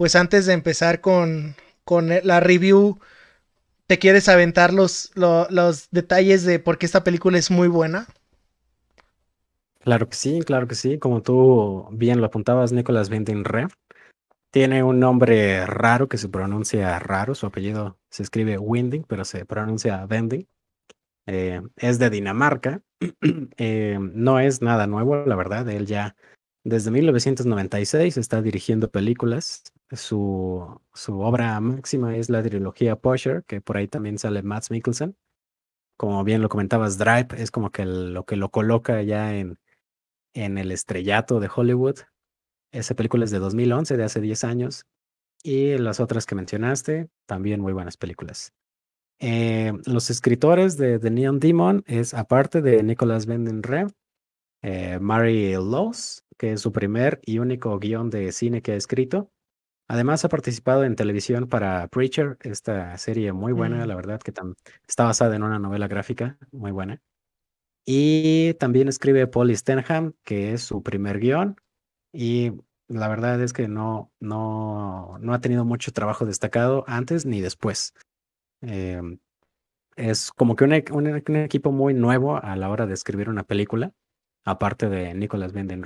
[0.00, 2.98] pues antes de empezar con, con la review,
[3.86, 8.06] ¿te quieres aventar los, los, detalles de por qué esta película es muy buena?
[9.80, 10.98] Claro que sí, claro que sí.
[10.98, 13.66] Como tú bien lo apuntabas, Nicolas Winding Re
[14.50, 17.34] tiene un nombre raro que se pronuncia raro.
[17.34, 20.48] Su apellido se escribe Winding, pero se pronuncia Vending.
[21.26, 22.80] Eh, es de Dinamarca.
[23.58, 25.68] Eh, no es nada nuevo, la verdad.
[25.68, 26.16] Él ya
[26.64, 29.62] desde 1996 está dirigiendo películas.
[29.92, 35.16] Su, su obra máxima es la trilogía Pusher, que por ahí también sale Matt Mikkelsen.
[35.96, 39.58] Como bien lo comentabas, Drive es como que lo que lo coloca ya en,
[40.34, 41.96] en el estrellato de Hollywood.
[42.72, 44.86] Esa película es de 2011, de hace 10 años.
[45.42, 48.52] Y las otras que mencionaste, también muy buenas películas.
[49.18, 53.86] Eh, los escritores de The Neon Demon es, aparte de Nicholas Vanden Re,
[54.62, 59.30] eh, Mary Laws, que es su primer y único guion de cine que ha escrito.
[59.90, 63.88] Además, ha participado en televisión para Preacher, esta serie muy buena, mm.
[63.88, 64.32] la verdad, que
[64.86, 67.02] está basada en una novela gráfica muy buena.
[67.84, 71.56] Y también escribe Polly Stenham, que es su primer guion.
[72.12, 72.52] Y
[72.86, 77.92] la verdad es que no, no, no ha tenido mucho trabajo destacado antes ni después.
[78.60, 79.18] Em,
[79.96, 83.92] es como que un, un, equipo muy nuevo a la hora de escribir una película
[84.44, 85.82] aparte de Nicolas Vanden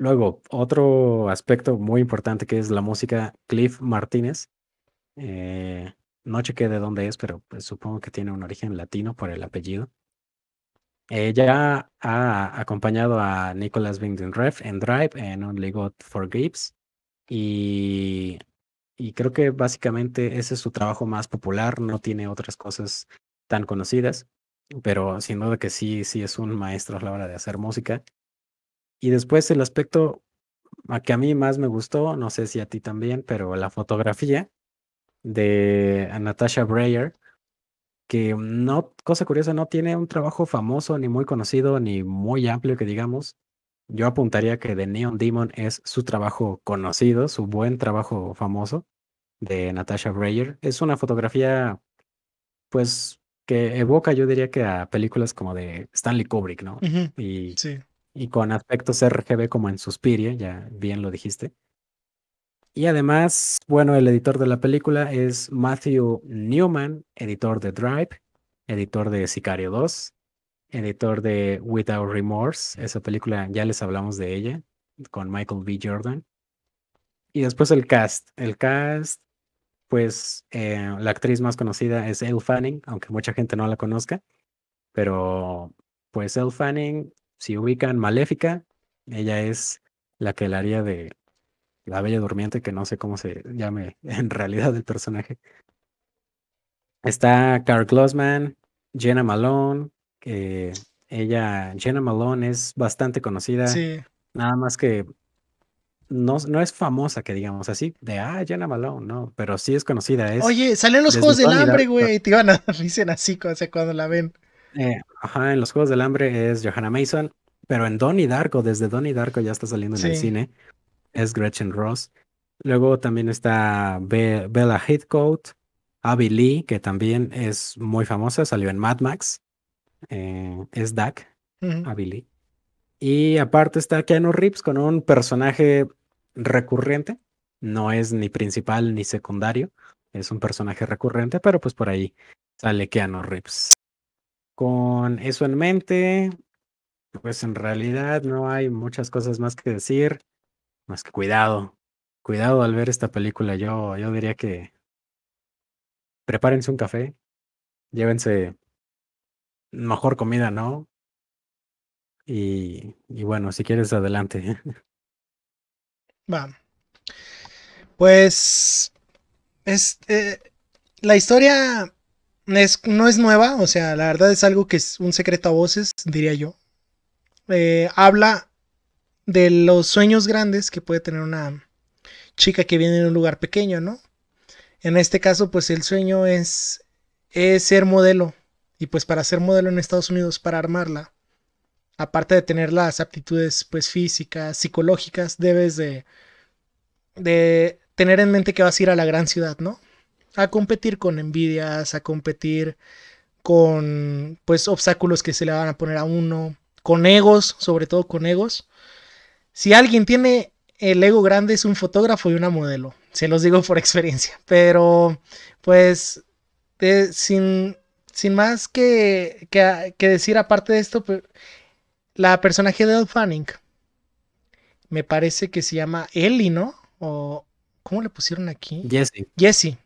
[0.00, 4.48] Luego, otro aspecto muy importante que es la música, Cliff Martínez.
[5.16, 5.92] Eh,
[6.24, 9.42] no chequé de dónde es, pero pues, supongo que tiene un origen latino por el
[9.42, 9.90] apellido.
[11.10, 16.74] Ella ha acompañado a Nicolas Winding en Drive, en Only God Forgives.
[17.28, 18.38] Y,
[18.96, 23.06] y creo que básicamente ese es su trabajo más popular, no tiene otras cosas
[23.48, 24.26] tan conocidas
[24.82, 28.02] pero sin duda que sí, sí es un maestro a la hora de hacer música.
[29.00, 30.22] Y después el aspecto
[30.88, 33.70] a que a mí más me gustó, no sé si a ti también, pero la
[33.70, 34.50] fotografía
[35.22, 37.16] de Natasha Breyer,
[38.06, 42.76] que no, cosa curiosa, no tiene un trabajo famoso, ni muy conocido, ni muy amplio
[42.76, 43.36] que digamos.
[43.88, 48.86] Yo apuntaría que The Neon Demon es su trabajo conocido, su buen trabajo famoso
[49.40, 50.58] de Natasha Breyer.
[50.60, 51.80] Es una fotografía,
[52.68, 56.78] pues, que evoca, yo diría que a películas como de Stanley Kubrick, ¿no?
[57.16, 57.54] y,
[58.20, 61.54] y con aspectos RGB como en Suspiria, ya bien lo dijiste.
[62.74, 68.20] Y además, bueno, el editor de la película es Matthew Newman, editor de Drive,
[68.66, 70.12] editor de Sicario 2,
[70.68, 74.62] editor de Without Remorse, esa película ya les hablamos de ella,
[75.10, 75.78] con Michael B.
[75.82, 76.22] Jordan.
[77.32, 78.28] Y después el cast.
[78.36, 79.22] El cast
[79.88, 84.22] pues eh, la actriz más conocida es Elle Fanning, aunque mucha gente no la conozca,
[84.92, 85.74] pero
[86.10, 88.64] Pues Elle Fanning, si ubican Maléfica,
[89.06, 89.82] ella es
[90.18, 91.10] la que la haría de
[91.86, 95.38] la Bella Durmiente, que no sé cómo se llame en realidad el personaje.
[97.02, 98.56] Está Carl Glossman,
[98.96, 99.88] Jenna Malone,
[100.20, 100.72] que
[101.08, 103.66] ella, Jenna Malone es bastante conocida.
[103.68, 104.00] Sí.
[104.34, 105.06] Nada más que
[106.10, 109.84] no, no es famosa, que digamos así, de ah, Jenna Malone, no, pero sí es
[109.84, 110.34] conocida.
[110.34, 112.20] Es, Oye, salen los Juegos del Hambre, güey.
[112.20, 114.34] Te iban a dicen así o sea, cuando la ven.
[114.74, 117.30] Eh, ajá, en los Juegos del Hambre es Johanna Mason,
[117.66, 120.50] pero en Donnie Darko, desde Donnie Darko ya está saliendo en el cine,
[121.12, 122.10] es Gretchen Ross.
[122.62, 125.52] Luego también está Be- Bella Heathcote,
[126.02, 129.40] Abby Lee, que también es muy famosa, salió en Mad Max,
[130.08, 131.28] eh, es Dak.
[131.84, 132.26] Abby Lee.
[132.98, 135.86] Y aparte está Keanu Reeves con un personaje
[136.34, 137.18] recurrente,
[137.60, 139.70] no es ni principal ni secundario,
[140.12, 142.14] es un personaje recurrente, pero pues por ahí
[142.56, 143.70] sale Keanu Reeves.
[144.60, 146.28] Con eso en mente,
[147.22, 150.20] pues en realidad no hay muchas cosas más que decir,
[150.86, 151.78] más que cuidado,
[152.22, 153.56] cuidado al ver esta película.
[153.56, 154.74] Yo, yo diría que
[156.26, 157.14] prepárense un café,
[157.90, 158.54] llévense
[159.72, 160.86] mejor comida, ¿no?
[162.26, 164.60] Y, y bueno, si quieres, adelante.
[166.30, 166.50] Va.
[167.96, 168.92] Pues.
[169.64, 170.38] Es, eh,
[171.00, 171.94] la historia
[172.58, 175.52] es- no es nueva, o sea, la verdad es algo que es un secreto a
[175.52, 176.56] voces, diría yo.
[177.48, 178.48] Eh, habla
[179.26, 181.66] de los sueños grandes que puede tener una
[182.36, 184.00] chica que viene de un lugar pequeño, ¿no?
[184.82, 186.84] En este caso, pues el sueño es,
[187.30, 188.34] es ser modelo.
[188.78, 191.12] Y pues para ser modelo en Estados Unidos, para armarla,
[191.98, 196.04] aparte de tener las aptitudes pues físicas, psicológicas, debes de,
[197.14, 199.80] de tener en mente que vas a ir a la gran ciudad, ¿no?
[200.36, 202.76] A competir con envidias, a competir
[203.42, 208.06] con pues obstáculos que se le van a poner a uno, con egos, sobre todo
[208.06, 208.68] con egos.
[209.52, 213.62] Si alguien tiene el ego grande es un fotógrafo y una modelo, se los digo
[213.62, 215.20] por experiencia, pero
[215.60, 216.22] pues
[216.78, 217.76] eh, sin,
[218.12, 221.22] sin más que, que, que decir aparte de esto, pues,
[222.14, 223.46] la personaje de Elle Fanning
[224.88, 226.74] me parece que se llama Ellie, ¿no?
[226.98, 227.46] O
[227.82, 228.82] ¿cómo le pusieron aquí?
[228.90, 229.78] Jesse, Jessie.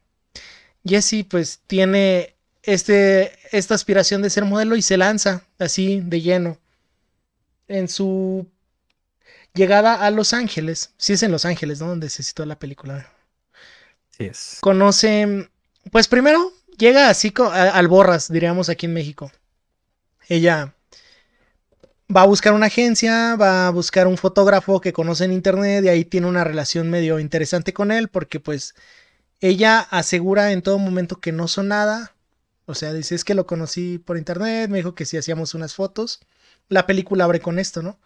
[0.85, 6.59] Jessie pues tiene este, esta aspiración de ser modelo y se lanza así de lleno
[7.69, 8.47] en su
[9.55, 10.93] llegada a Los Ángeles.
[10.97, 11.89] Sí es en Los Ángeles, ¿no?
[11.89, 13.09] Donde se citó la película.
[14.11, 14.59] sí es.
[14.61, 15.49] Conoce,
[15.91, 19.31] pues primero llega así a- al borras, diríamos aquí en México.
[20.29, 20.75] Ella
[22.15, 25.89] va a buscar una agencia, va a buscar un fotógrafo que conoce en internet y
[25.89, 28.75] ahí tiene una relación medio interesante con él porque pues
[29.41, 32.15] ella asegura en todo momento que no son nada.
[32.67, 35.75] O sea, dice, es que lo conocí por internet, me dijo que si hacíamos unas
[35.75, 36.21] fotos.
[36.69, 37.99] La película abre con esto, ¿no?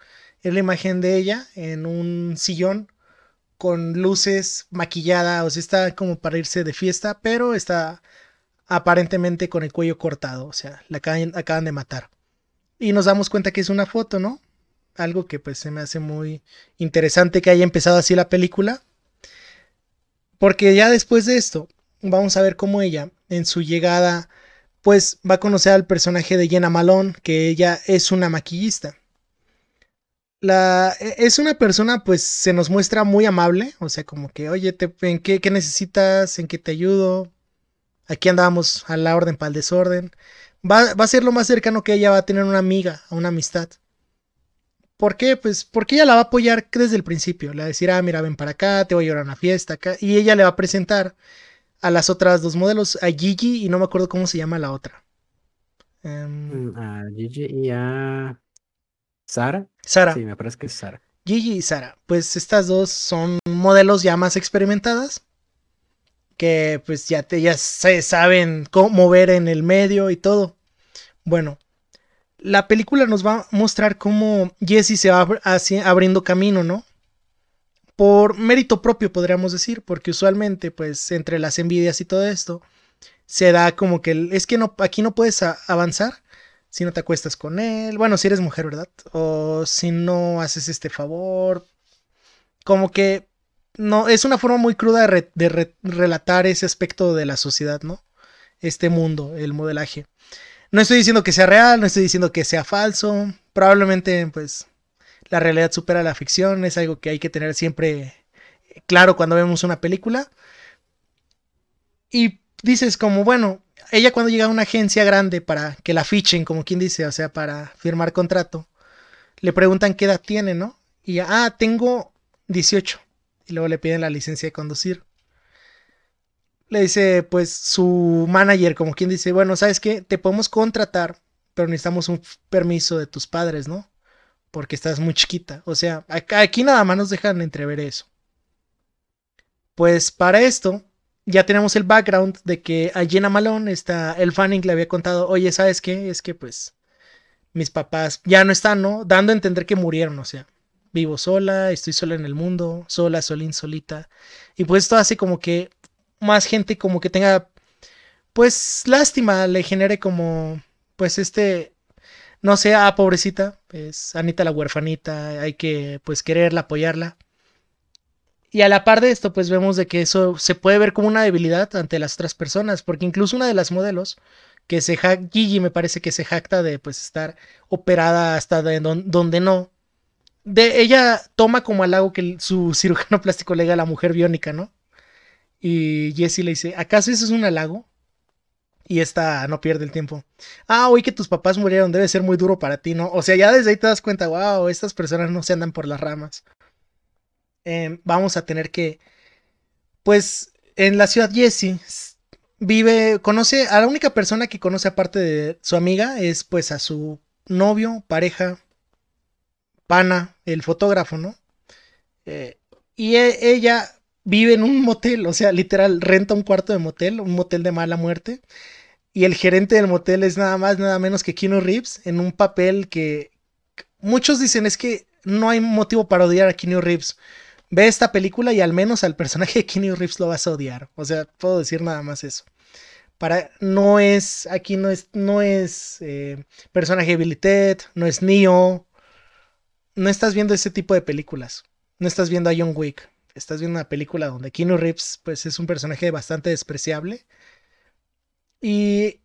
[0.42, 2.90] Es la imagen de ella en un sillón
[3.56, 8.02] con luces maquillada, o sea, está como para irse de fiesta, pero está
[8.68, 12.10] aparentemente con el cuello cortado, o sea, la acaban, acaban de matar.
[12.78, 14.40] Y nos damos cuenta que es una foto, ¿no?
[14.96, 16.42] Algo que pues se me hace muy
[16.76, 18.82] interesante que haya empezado así la película.
[20.38, 21.68] Porque ya después de esto,
[22.02, 24.28] vamos a ver cómo ella, en su llegada,
[24.82, 28.96] pues va a conocer al personaje de Jenna Malone, que ella es una maquillista.
[30.40, 34.48] La, e- es una persona, pues se nos muestra muy amable, o sea, como que,
[34.50, 36.38] oye, te, ¿en qué, qué necesitas?
[36.38, 37.32] ¿En qué te ayudo?
[38.08, 40.12] Aquí andamos a la orden para el desorden.
[40.68, 43.16] Va, va a ser lo más cercano que ella va a tener una amiga, a
[43.16, 43.70] una amistad.
[44.98, 45.36] ¿Por qué?
[45.38, 47.54] Pues porque ella la va a apoyar desde el principio.
[47.54, 49.36] Le va a decir, ah, mira, ven para acá, te voy a llevar a una
[49.36, 49.96] fiesta acá.
[50.00, 51.16] Y ella le va a presentar
[51.80, 54.72] a las otras dos modelos, a Gigi y no me acuerdo cómo se llama la
[54.72, 55.04] otra.
[56.02, 58.40] Em, Mm, A Gigi y a
[59.26, 59.66] Sara.
[59.82, 60.14] Sara.
[60.14, 61.00] Sí, me parece que es Sara.
[61.26, 61.98] Gigi y Sara.
[62.06, 65.22] Pues estas dos son modelos ya más experimentadas.
[66.36, 70.56] Que pues ya, te, ya se saben cómo mover en el medio y todo.
[71.24, 71.58] Bueno,
[72.38, 75.26] la película nos va a mostrar cómo Jessie se va
[75.84, 76.84] abriendo camino, ¿no?
[77.96, 82.62] Por mérito propio, podríamos decir, porque usualmente, pues, entre las envidias y todo esto,
[83.26, 86.14] se da como que es que no, aquí no puedes avanzar
[86.70, 87.98] si no te acuestas con él.
[87.98, 88.88] Bueno, si eres mujer, ¿verdad?
[89.12, 91.66] O si no haces este favor.
[92.64, 93.28] Como que
[93.76, 97.36] no, es una forma muy cruda de, re- de re- relatar ese aspecto de la
[97.36, 98.04] sociedad, ¿no?
[98.60, 100.06] Este mundo, el modelaje.
[100.70, 103.32] No estoy diciendo que sea real, no estoy diciendo que sea falso.
[103.52, 104.66] Probablemente, pues,
[105.30, 106.64] la realidad supera la ficción.
[106.64, 108.14] Es algo que hay que tener siempre
[108.86, 110.30] claro cuando vemos una película.
[112.10, 113.62] Y dices como, bueno,
[113.92, 117.12] ella cuando llega a una agencia grande para que la fichen, como quien dice, o
[117.12, 118.68] sea, para firmar contrato,
[119.40, 120.78] le preguntan qué edad tiene, ¿no?
[121.02, 122.12] Y ah, tengo
[122.48, 123.00] 18.
[123.46, 125.04] Y luego le piden la licencia de conducir.
[126.68, 130.02] Le dice, pues, su manager, como quien dice, bueno, ¿sabes qué?
[130.02, 131.18] Te podemos contratar,
[131.54, 133.90] pero necesitamos un permiso de tus padres, ¿no?
[134.50, 135.62] Porque estás muy chiquita.
[135.64, 138.06] O sea, aquí nada más nos dejan entrever eso.
[139.74, 140.82] Pues para esto,
[141.24, 145.28] ya tenemos el background de que a Jenna Malone, está, el Fanning le había contado,
[145.28, 146.10] oye, ¿sabes qué?
[146.10, 146.74] Es que pues
[147.52, 149.04] mis papás ya no están, ¿no?
[149.04, 150.46] Dando a entender que murieron, o sea,
[150.92, 154.08] vivo sola, estoy sola en el mundo, sola, solín, solita.
[154.56, 155.70] Y pues esto hace como que
[156.20, 157.48] más gente como que tenga,
[158.32, 160.62] pues, lástima, le genere como,
[160.96, 161.74] pues, este,
[162.42, 167.16] no sé, ah, pobrecita, pues, Anita la huerfanita, hay que, pues, quererla, apoyarla.
[168.50, 171.08] Y a la par de esto, pues vemos de que eso se puede ver como
[171.08, 174.16] una debilidad ante las otras personas, porque incluso una de las modelos,
[174.66, 177.36] que se jacta, Gigi me parece que se jacta de pues estar
[177.68, 179.70] operada hasta donde no.
[180.44, 184.52] De, ella toma como halago que su cirujano plástico le diga a la mujer biónica,
[184.52, 184.72] ¿no?
[185.60, 187.88] Y Jessie le dice, ¿acaso eso es un halago?
[188.86, 190.24] Y esta no pierde el tiempo.
[190.66, 193.10] Ah, oí que tus papás murieron, debe ser muy duro para ti, ¿no?
[193.12, 195.86] O sea, ya desde ahí te das cuenta, wow, estas personas no se andan por
[195.86, 196.44] las ramas.
[197.64, 198.98] Em, vamos a tener que,
[200.02, 201.76] pues, en la ciudad Jesse
[202.58, 206.78] vive, conoce a la única persona que conoce aparte de su amiga es pues a
[206.78, 208.58] su novio, pareja,
[209.86, 211.36] pana, el fotógrafo, ¿no?
[212.26, 212.58] Eh,
[212.96, 213.97] y e, ella
[214.28, 217.72] vive en un motel, o sea, literal, renta un cuarto de motel, un motel de
[217.72, 218.42] mala muerte.
[219.14, 222.32] Y el gerente del motel es nada más, nada menos que Keanu Reeves, en un
[222.32, 223.32] papel que
[224.00, 227.16] muchos dicen es que no hay motivo para odiar a Keanu Reeves
[227.70, 230.90] ve esta película y al menos al personaje de Keanu Reeves lo vas a odiar.
[230.94, 232.44] O sea, puedo decir nada más eso.
[233.18, 238.86] Para, no es, aquí no es, no es eh, personaje de no es Neo.
[239.94, 241.64] No estás viendo ese tipo de películas.
[241.98, 243.08] No estás viendo a John Wick.
[243.38, 247.26] Estás viendo una película donde Keanu Reeves, pues, es un personaje bastante despreciable.
[248.60, 249.20] Y,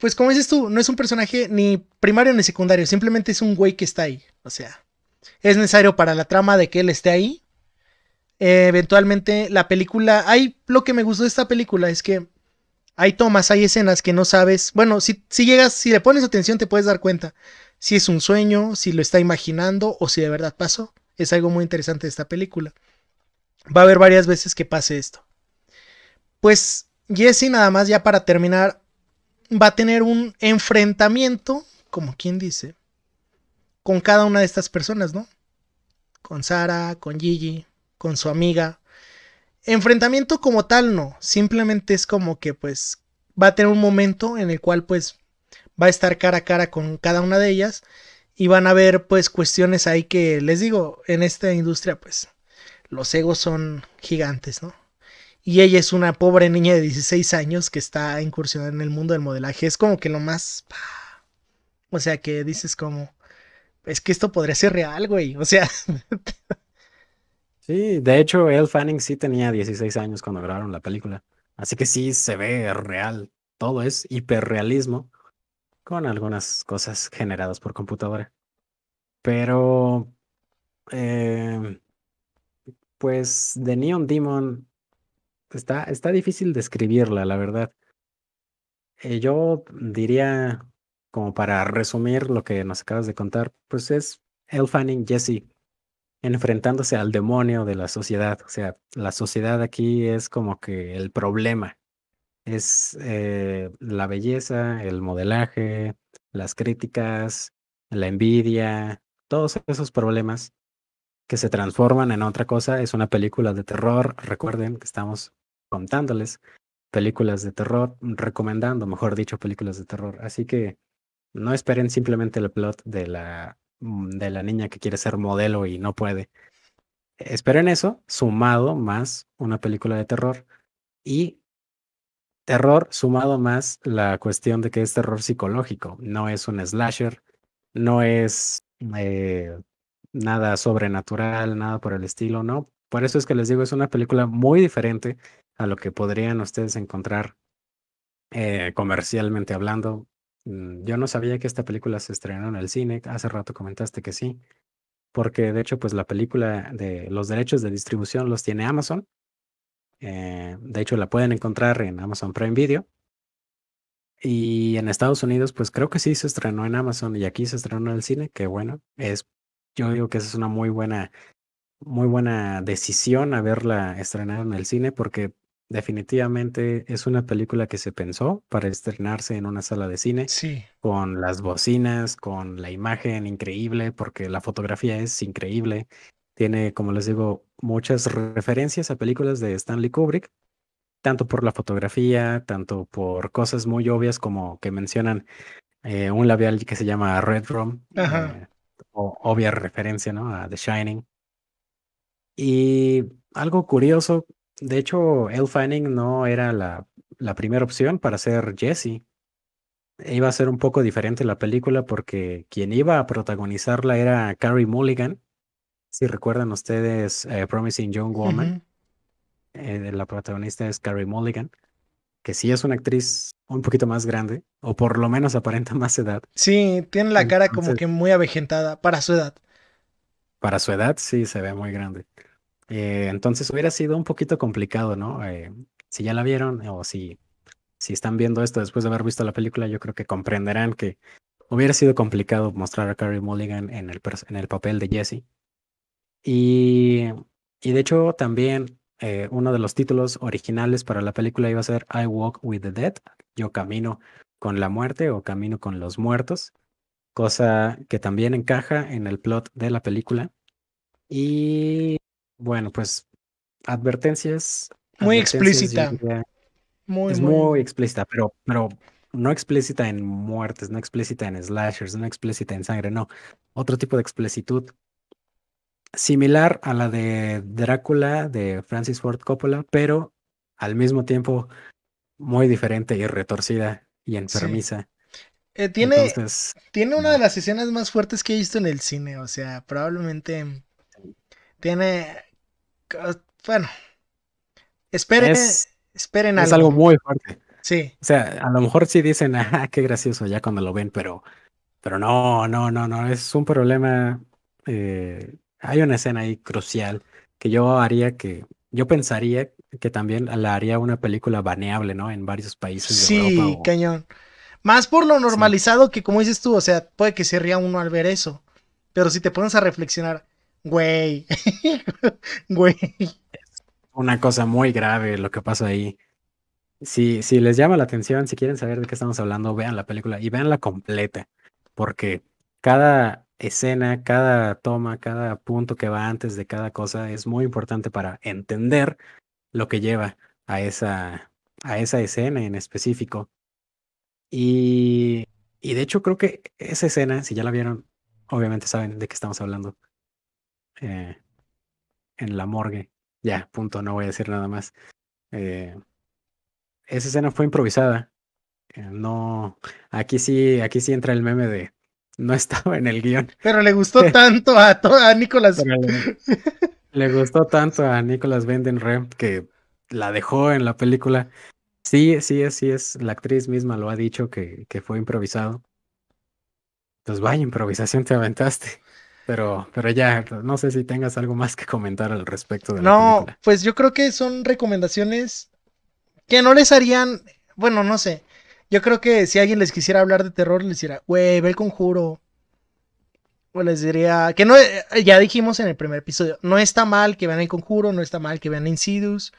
[0.00, 2.86] pues, como dices tú, no es un personaje ni primario ni secundario.
[2.86, 4.22] Simplemente es un güey que está ahí.
[4.42, 4.84] O sea,
[5.42, 7.42] es necesario para la trama de que él esté ahí
[8.38, 12.28] eventualmente la película, hay lo que me gustó de esta película es que
[12.96, 16.58] hay tomas, hay escenas que no sabes, bueno, si, si llegas, si le pones atención
[16.58, 17.34] te puedes dar cuenta
[17.78, 20.92] si es un sueño, si lo está imaginando o si de verdad pasó.
[21.16, 22.74] Es algo muy interesante de esta película.
[23.66, 25.24] Va a haber varias veces que pase esto.
[26.40, 28.80] Pues Jesse nada más ya para terminar
[29.50, 32.74] va a tener un enfrentamiento, como quien dice,
[33.82, 35.26] con cada una de estas personas, ¿no?
[36.22, 38.80] Con Sara, con Gigi, con su amiga.
[39.64, 42.98] Enfrentamiento como tal no, simplemente es como que pues
[43.40, 45.16] va a tener un momento en el cual pues
[45.80, 47.82] va a estar cara a cara con cada una de ellas
[48.34, 52.28] y van a ver pues cuestiones ahí que les digo, en esta industria pues
[52.90, 54.74] los egos son gigantes, ¿no?
[55.42, 59.14] Y ella es una pobre niña de 16 años que está incursionando en el mundo
[59.14, 59.66] del modelaje.
[59.66, 60.66] Es como que lo más...
[61.90, 63.14] O sea, que dices como...
[63.84, 65.36] Es que esto podría ser real, güey.
[65.36, 65.68] O sea...
[67.60, 71.22] Sí, de hecho, Elle Fanning sí tenía 16 años cuando grabaron la película.
[71.56, 73.30] Así que sí se ve real.
[73.58, 75.10] Todo es hiperrealismo
[75.84, 78.32] con algunas cosas generadas por computadora.
[79.22, 80.08] Pero,
[80.90, 81.80] em,
[82.98, 84.68] pues, The Neon Demon
[85.50, 87.72] está, está difícil describirla, la verdad.
[89.02, 90.66] Eh, yo diría,
[91.10, 95.44] como para resumir lo que nos acabas de contar, pues es Elle Fanning, Jesse
[96.22, 98.40] enfrentándose al demonio de la sociedad.
[98.44, 101.78] O sea, la sociedad aquí es como que el problema.
[102.44, 105.94] Es eh, la belleza, el modelaje,
[106.32, 107.52] las críticas,
[107.90, 110.52] la envidia, todos esos problemas
[111.28, 112.82] que se transforman en otra cosa.
[112.82, 114.16] Es una película de terror.
[114.18, 115.32] Recuerden que estamos
[115.68, 116.40] contándoles
[116.90, 120.18] películas de terror, recomendando, mejor dicho, películas de terror.
[120.22, 120.78] Así que
[121.34, 125.66] no esperen simplemente el plot de la Mm, de la niña que quiere ser modelo
[125.66, 126.30] y no puede.
[127.18, 130.46] Esperen eso, sumado más una película de terror
[131.04, 131.40] y
[132.44, 137.22] terror sumado más la cuestión de que es terror psicológico, no es un slasher,
[137.74, 138.62] no es
[138.96, 139.60] eh,
[140.18, 142.70] nada sobrenatural, nada por el estilo, no.
[142.88, 145.16] Por eso es que les digo, es una película muy diferente
[145.56, 147.36] a lo que podrían ustedes encontrar
[148.30, 150.06] eh, comercialmente hablando.
[150.44, 153.02] Mm, yo no sabía que esta película se estrenó en el cine.
[153.04, 154.40] Hace rato comentaste que sí.
[155.12, 159.06] Porque de hecho, pues la película de los derechos de distribución los tiene Amazon.
[160.00, 162.86] Eh, de hecho, la pueden encontrar en Amazon Prime Video.
[164.20, 167.56] Y en Estados Unidos, pues creo que sí se estrenó en Amazon y aquí se
[167.56, 169.26] estrenó en el cine, que bueno, es,
[169.78, 171.10] yo digo que esa es una muy buena,
[171.80, 175.32] muy buena decisión haberla estrenado en el cine porque
[175.70, 180.64] definitivamente es una película que se pensó para estrenarse en una sala de cine, Sí.
[180.80, 185.88] con las bocinas, con la imagen increíble, porque la fotografía es increíble.
[186.34, 190.30] Tiene, como les digo, muchas referencias a películas de Stanley Kubrick
[191.02, 195.26] tanto por la fotografía, tanto por cosas muy obvias como que mencionan
[195.84, 198.36] eh, un labial que se llama Red Room, Ajá.
[198.42, 198.48] eh,
[198.98, 200.34] o obvia referencia, ¿no?
[200.34, 201.06] A The Shining.
[202.36, 204.26] Y algo curioso,
[204.60, 206.86] de hecho, Elle Fanning no era la,
[207.18, 209.02] la primera opción para ser Jesse.
[210.04, 214.66] Iba a ser un poco diferente la película porque quien iba a protagonizarla era Carrie
[214.66, 215.20] Mulligan.
[215.90, 218.50] Si recuerdan ustedes eh, Promising Young Woman.
[218.50, 218.62] Ujú.
[219.54, 221.50] Eh, la protagonista es Carrie Mulligan,
[222.22, 225.98] que sí es una actriz un poquito más grande, o por lo menos aparenta más
[225.98, 226.22] edad.
[226.34, 229.34] Sí, tiene la cara como que muy avejentada para su edad.
[230.38, 232.04] Para su edad sí se ve muy grande.
[232.68, 235.24] Eh, entonces hubiera sido un poquito complicado, ¿no?
[235.24, 235.52] Eh,
[235.88, 237.18] si ya la vieron o si,
[237.78, 240.98] si están viendo esto después de haber visto la película, yo creo que comprenderán que
[241.48, 245.24] hubiera sido complicado mostrar a Carrie Mulligan en el, en el papel de Jessie.
[246.22, 247.04] Y,
[247.62, 251.64] y de hecho también eh, uno de los títulos originales para la película iba a
[251.64, 252.94] ser I Walk with the Dead,
[253.36, 254.00] yo camino
[254.38, 256.52] con la muerte o camino con los muertos,
[257.12, 260.30] cosa que también encaja en el plot de la película.
[261.08, 261.96] Y
[262.38, 263.06] bueno, pues
[263.66, 264.70] advertencias.
[265.00, 265.90] Muy advertencias, explícita.
[265.90, 266.22] diría,
[266.86, 267.34] Muy, es muy.
[267.34, 268.68] muy explícita, pero, pero
[269.12, 273.08] no explícita en muertes, no explícita en slashers, no explícita en sangre, no.
[273.52, 274.70] Otro tipo de explicitud
[275.92, 280.12] similar a la de Drácula de Francis Ford Coppola, pero
[280.56, 281.48] al mismo tiempo
[282.18, 284.88] muy diferente y retorcida y enfermiza.
[285.54, 288.80] Eh, tiene, Entonces, tiene una de las escenas más fuertes que he visto en el
[288.80, 289.18] cine.
[289.18, 290.62] O sea, probablemente
[291.60, 292.06] tiene.
[293.46, 293.68] Bueno.
[294.90, 296.68] Esperen, es, esperen es algo.
[296.68, 297.40] algo muy fuerte.
[297.60, 297.92] Sí.
[298.00, 301.22] O sea, a lo mejor sí dicen, ah, qué gracioso ya cuando lo ven, pero,
[301.80, 304.20] pero no, no, no, no, es un problema.
[304.66, 307.02] eh, hay una escena ahí crucial
[307.38, 309.50] que yo haría que, yo pensaría
[309.80, 312.10] que también la haría una película baneable, ¿no?
[312.10, 313.48] En varios países de Sí, Europa.
[313.48, 314.06] o- cañón.
[314.62, 317.80] Más por lo normalizado que, como dices tú, o sea, puede que se ría uno
[317.80, 318.42] al ver eso.
[318.92, 320.26] Pero si te pones a reflexionar,
[320.64, 321.26] güey,
[322.48, 322.76] güey,
[323.92, 325.98] una cosa muy grave lo que pasa ahí.
[326.82, 329.86] Si, si les llama la atención, si quieren saber de qué estamos hablando, vean la
[329.86, 331.28] película y veanla completa,
[331.74, 332.22] porque
[332.62, 337.90] cada escena, cada toma, cada punto que va antes de cada cosa es muy importante
[337.90, 338.98] para entender
[339.52, 340.16] lo que lleva
[340.46, 341.32] a esa,
[341.64, 343.30] a esa escena en específico.
[344.30, 345.26] Y,
[345.60, 347.86] y de hecho creo que esa escena, si ya la vieron,
[348.28, 349.76] obviamente saben de qué estamos hablando.
[350.80, 351.16] Eh,
[352.18, 352.90] en la morgue.
[353.22, 354.72] Ya, punto, no voy a decir nada más.
[355.32, 355.76] Eh,
[356.86, 358.12] esa escena fue improvisada.
[358.74, 359.58] Eh, no,
[359.90, 361.72] aquí sí, aquí sí entra el meme de
[362.18, 363.30] no estaba en el guion.
[363.40, 365.66] pero le gustó tanto a, a Nicolas.
[365.66, 366.16] Le,
[366.92, 369.48] le gustó tanto a Nicolas Remp que
[369.90, 371.30] la dejó en la película.
[371.84, 372.96] Sí, sí, así es.
[373.02, 375.62] La actriz misma lo ha dicho que, que fue improvisado.
[377.04, 378.80] Pues vaya improvisación te aventaste.
[379.24, 382.92] Pero, pero ya, no sé si tengas algo más que comentar al respecto de la
[382.92, 383.38] No, película.
[383.42, 385.50] pues yo creo que son recomendaciones
[386.28, 387.22] que no les harían,
[387.56, 388.24] bueno, no sé.
[388.70, 391.56] Yo creo que si alguien les quisiera hablar de terror, les diría, güey, ve el
[391.56, 392.20] conjuro.
[393.52, 397.16] O les diría, que no, eh, ya dijimos en el primer episodio, no está mal
[397.16, 399.32] que vean el conjuro, no está mal que vean Insidious.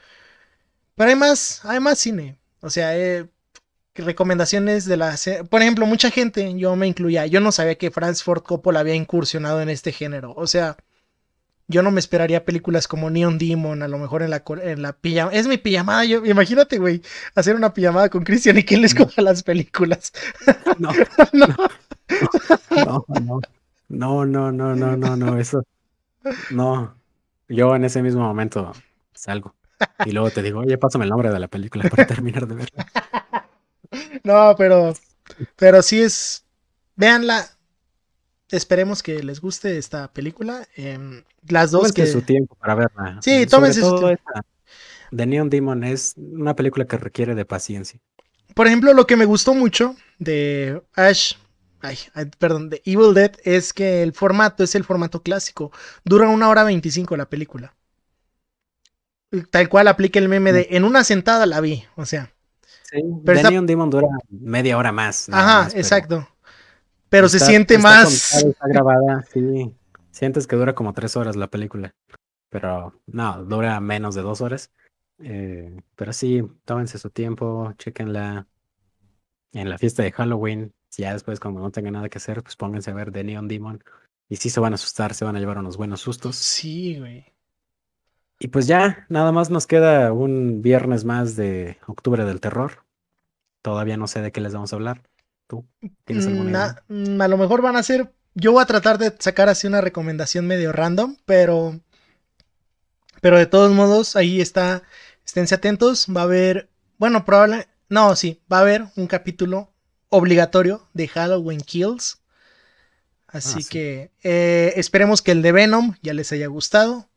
[0.96, 2.38] Pero hay más, hay más cine.
[2.60, 3.26] O sea, eh,
[3.94, 5.16] recomendaciones de la...
[5.48, 8.94] Por ejemplo, mucha gente, yo me incluía, yo no sabía que Francis Ford Coppola había
[8.94, 10.34] incursionado en este género.
[10.36, 10.76] O sea,
[11.70, 14.92] yo no me esperaría películas como Neon Demon, a lo mejor en la, en la
[14.92, 15.32] pijama.
[15.32, 17.02] Es mi pijamada, yo, imagínate, güey,
[17.34, 20.12] hacer una pijamada con Christian y que él escoja las películas.
[20.78, 20.90] No,
[21.32, 21.46] No.
[22.70, 23.04] no,
[23.88, 25.62] no, no, no, no, no, no, no, eso,
[26.50, 26.94] no.
[27.48, 28.72] Yo en ese mismo momento
[29.14, 29.54] salgo
[30.06, 32.86] y luego te digo, oye, pásame el nombre de la película para terminar de verla.
[34.24, 34.94] No, pero,
[35.56, 36.44] pero sí es,
[36.96, 37.46] véanla.
[38.50, 40.66] Esperemos que les guste esta película.
[40.76, 42.06] em, las dos Tómense que...
[42.06, 43.18] su tiempo para verla.
[43.22, 44.22] Sí, Sobre tómense su todo tiempo.
[44.28, 44.44] esta,
[45.16, 48.00] The Neon Demon es una película que requiere de paciencia.
[48.54, 51.34] Por ejemplo, lo que me gustó mucho de Ash,
[51.82, 51.96] ay,
[52.38, 55.72] perdón, de Evil Dead es que el formato es el formato clásico.
[56.04, 57.74] Dura una hora veinticinco la película.
[59.50, 62.32] tal cual aplica el meme de en una sentada la vi, o sea.
[62.90, 65.28] Sí, pero Neon Demon dura media hora más.
[65.30, 66.28] Ajá, exacto.
[67.10, 68.42] Pero se siente más.
[68.42, 69.74] está grabada, sí.
[70.10, 71.94] Sientes que dura como tres horas la película.
[72.48, 74.70] Pero no, dura menos de dos horas.
[75.18, 78.46] Eh, pero sí, tómense su tiempo, chequenla
[79.52, 80.72] en la fiesta de Halloween.
[80.96, 83.82] Ya después, cuando no tengan nada que hacer, pues pónganse a ver The Neon Demon.
[84.28, 86.36] Y sí se van a asustar, se van a llevar unos buenos sustos.
[86.36, 87.26] Sí, güey.
[88.38, 92.84] Y pues ya, nada más nos queda un viernes más de octubre del terror.
[93.62, 95.02] Todavía no sé de qué les vamos a hablar.
[95.50, 95.66] ¿Tú
[96.04, 98.12] tienes alguna mm, A lo mejor van a ser.
[98.34, 101.80] Yo voy a tratar de sacar así una recomendación medio random, pero.
[103.20, 104.84] Pero de todos modos, ahí está.
[105.26, 106.06] Esténse atentos.
[106.16, 106.70] Va a haber.
[106.98, 107.66] Bueno, probable.
[107.88, 109.72] No, sí, va a haber un capítulo
[110.08, 112.20] obligatorio de Halloween Kills.
[113.26, 117.08] Así ah, que eh, esperemos que el de Venom ya les haya gustado.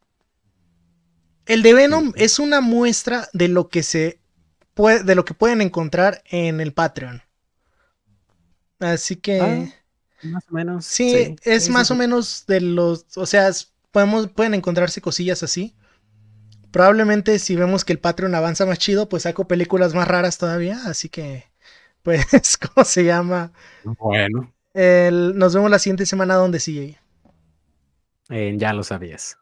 [1.46, 4.20] El de Venom es una muestra de lo que se
[4.74, 7.22] puede, de lo que pueden encontrar en el Patreon.
[8.84, 9.40] Así que.
[9.42, 9.66] Ah,
[10.24, 10.86] más o menos.
[10.86, 13.06] Sí, es más o menos de los.
[13.18, 13.50] O sea,
[13.92, 15.76] podemos, pueden encontrarse cosillas así.
[16.72, 20.80] Probablemente si vemos que el Patreon avanza más chido, pues saco películas más raras todavía.
[20.86, 21.46] Así que,
[22.04, 22.26] pues,
[22.58, 23.52] ¿cómo se llama?
[23.84, 24.54] Bueno.
[24.74, 26.98] nos vemos la siguiente semana donde sigue.
[28.30, 29.38] Eh, ya lo sabías.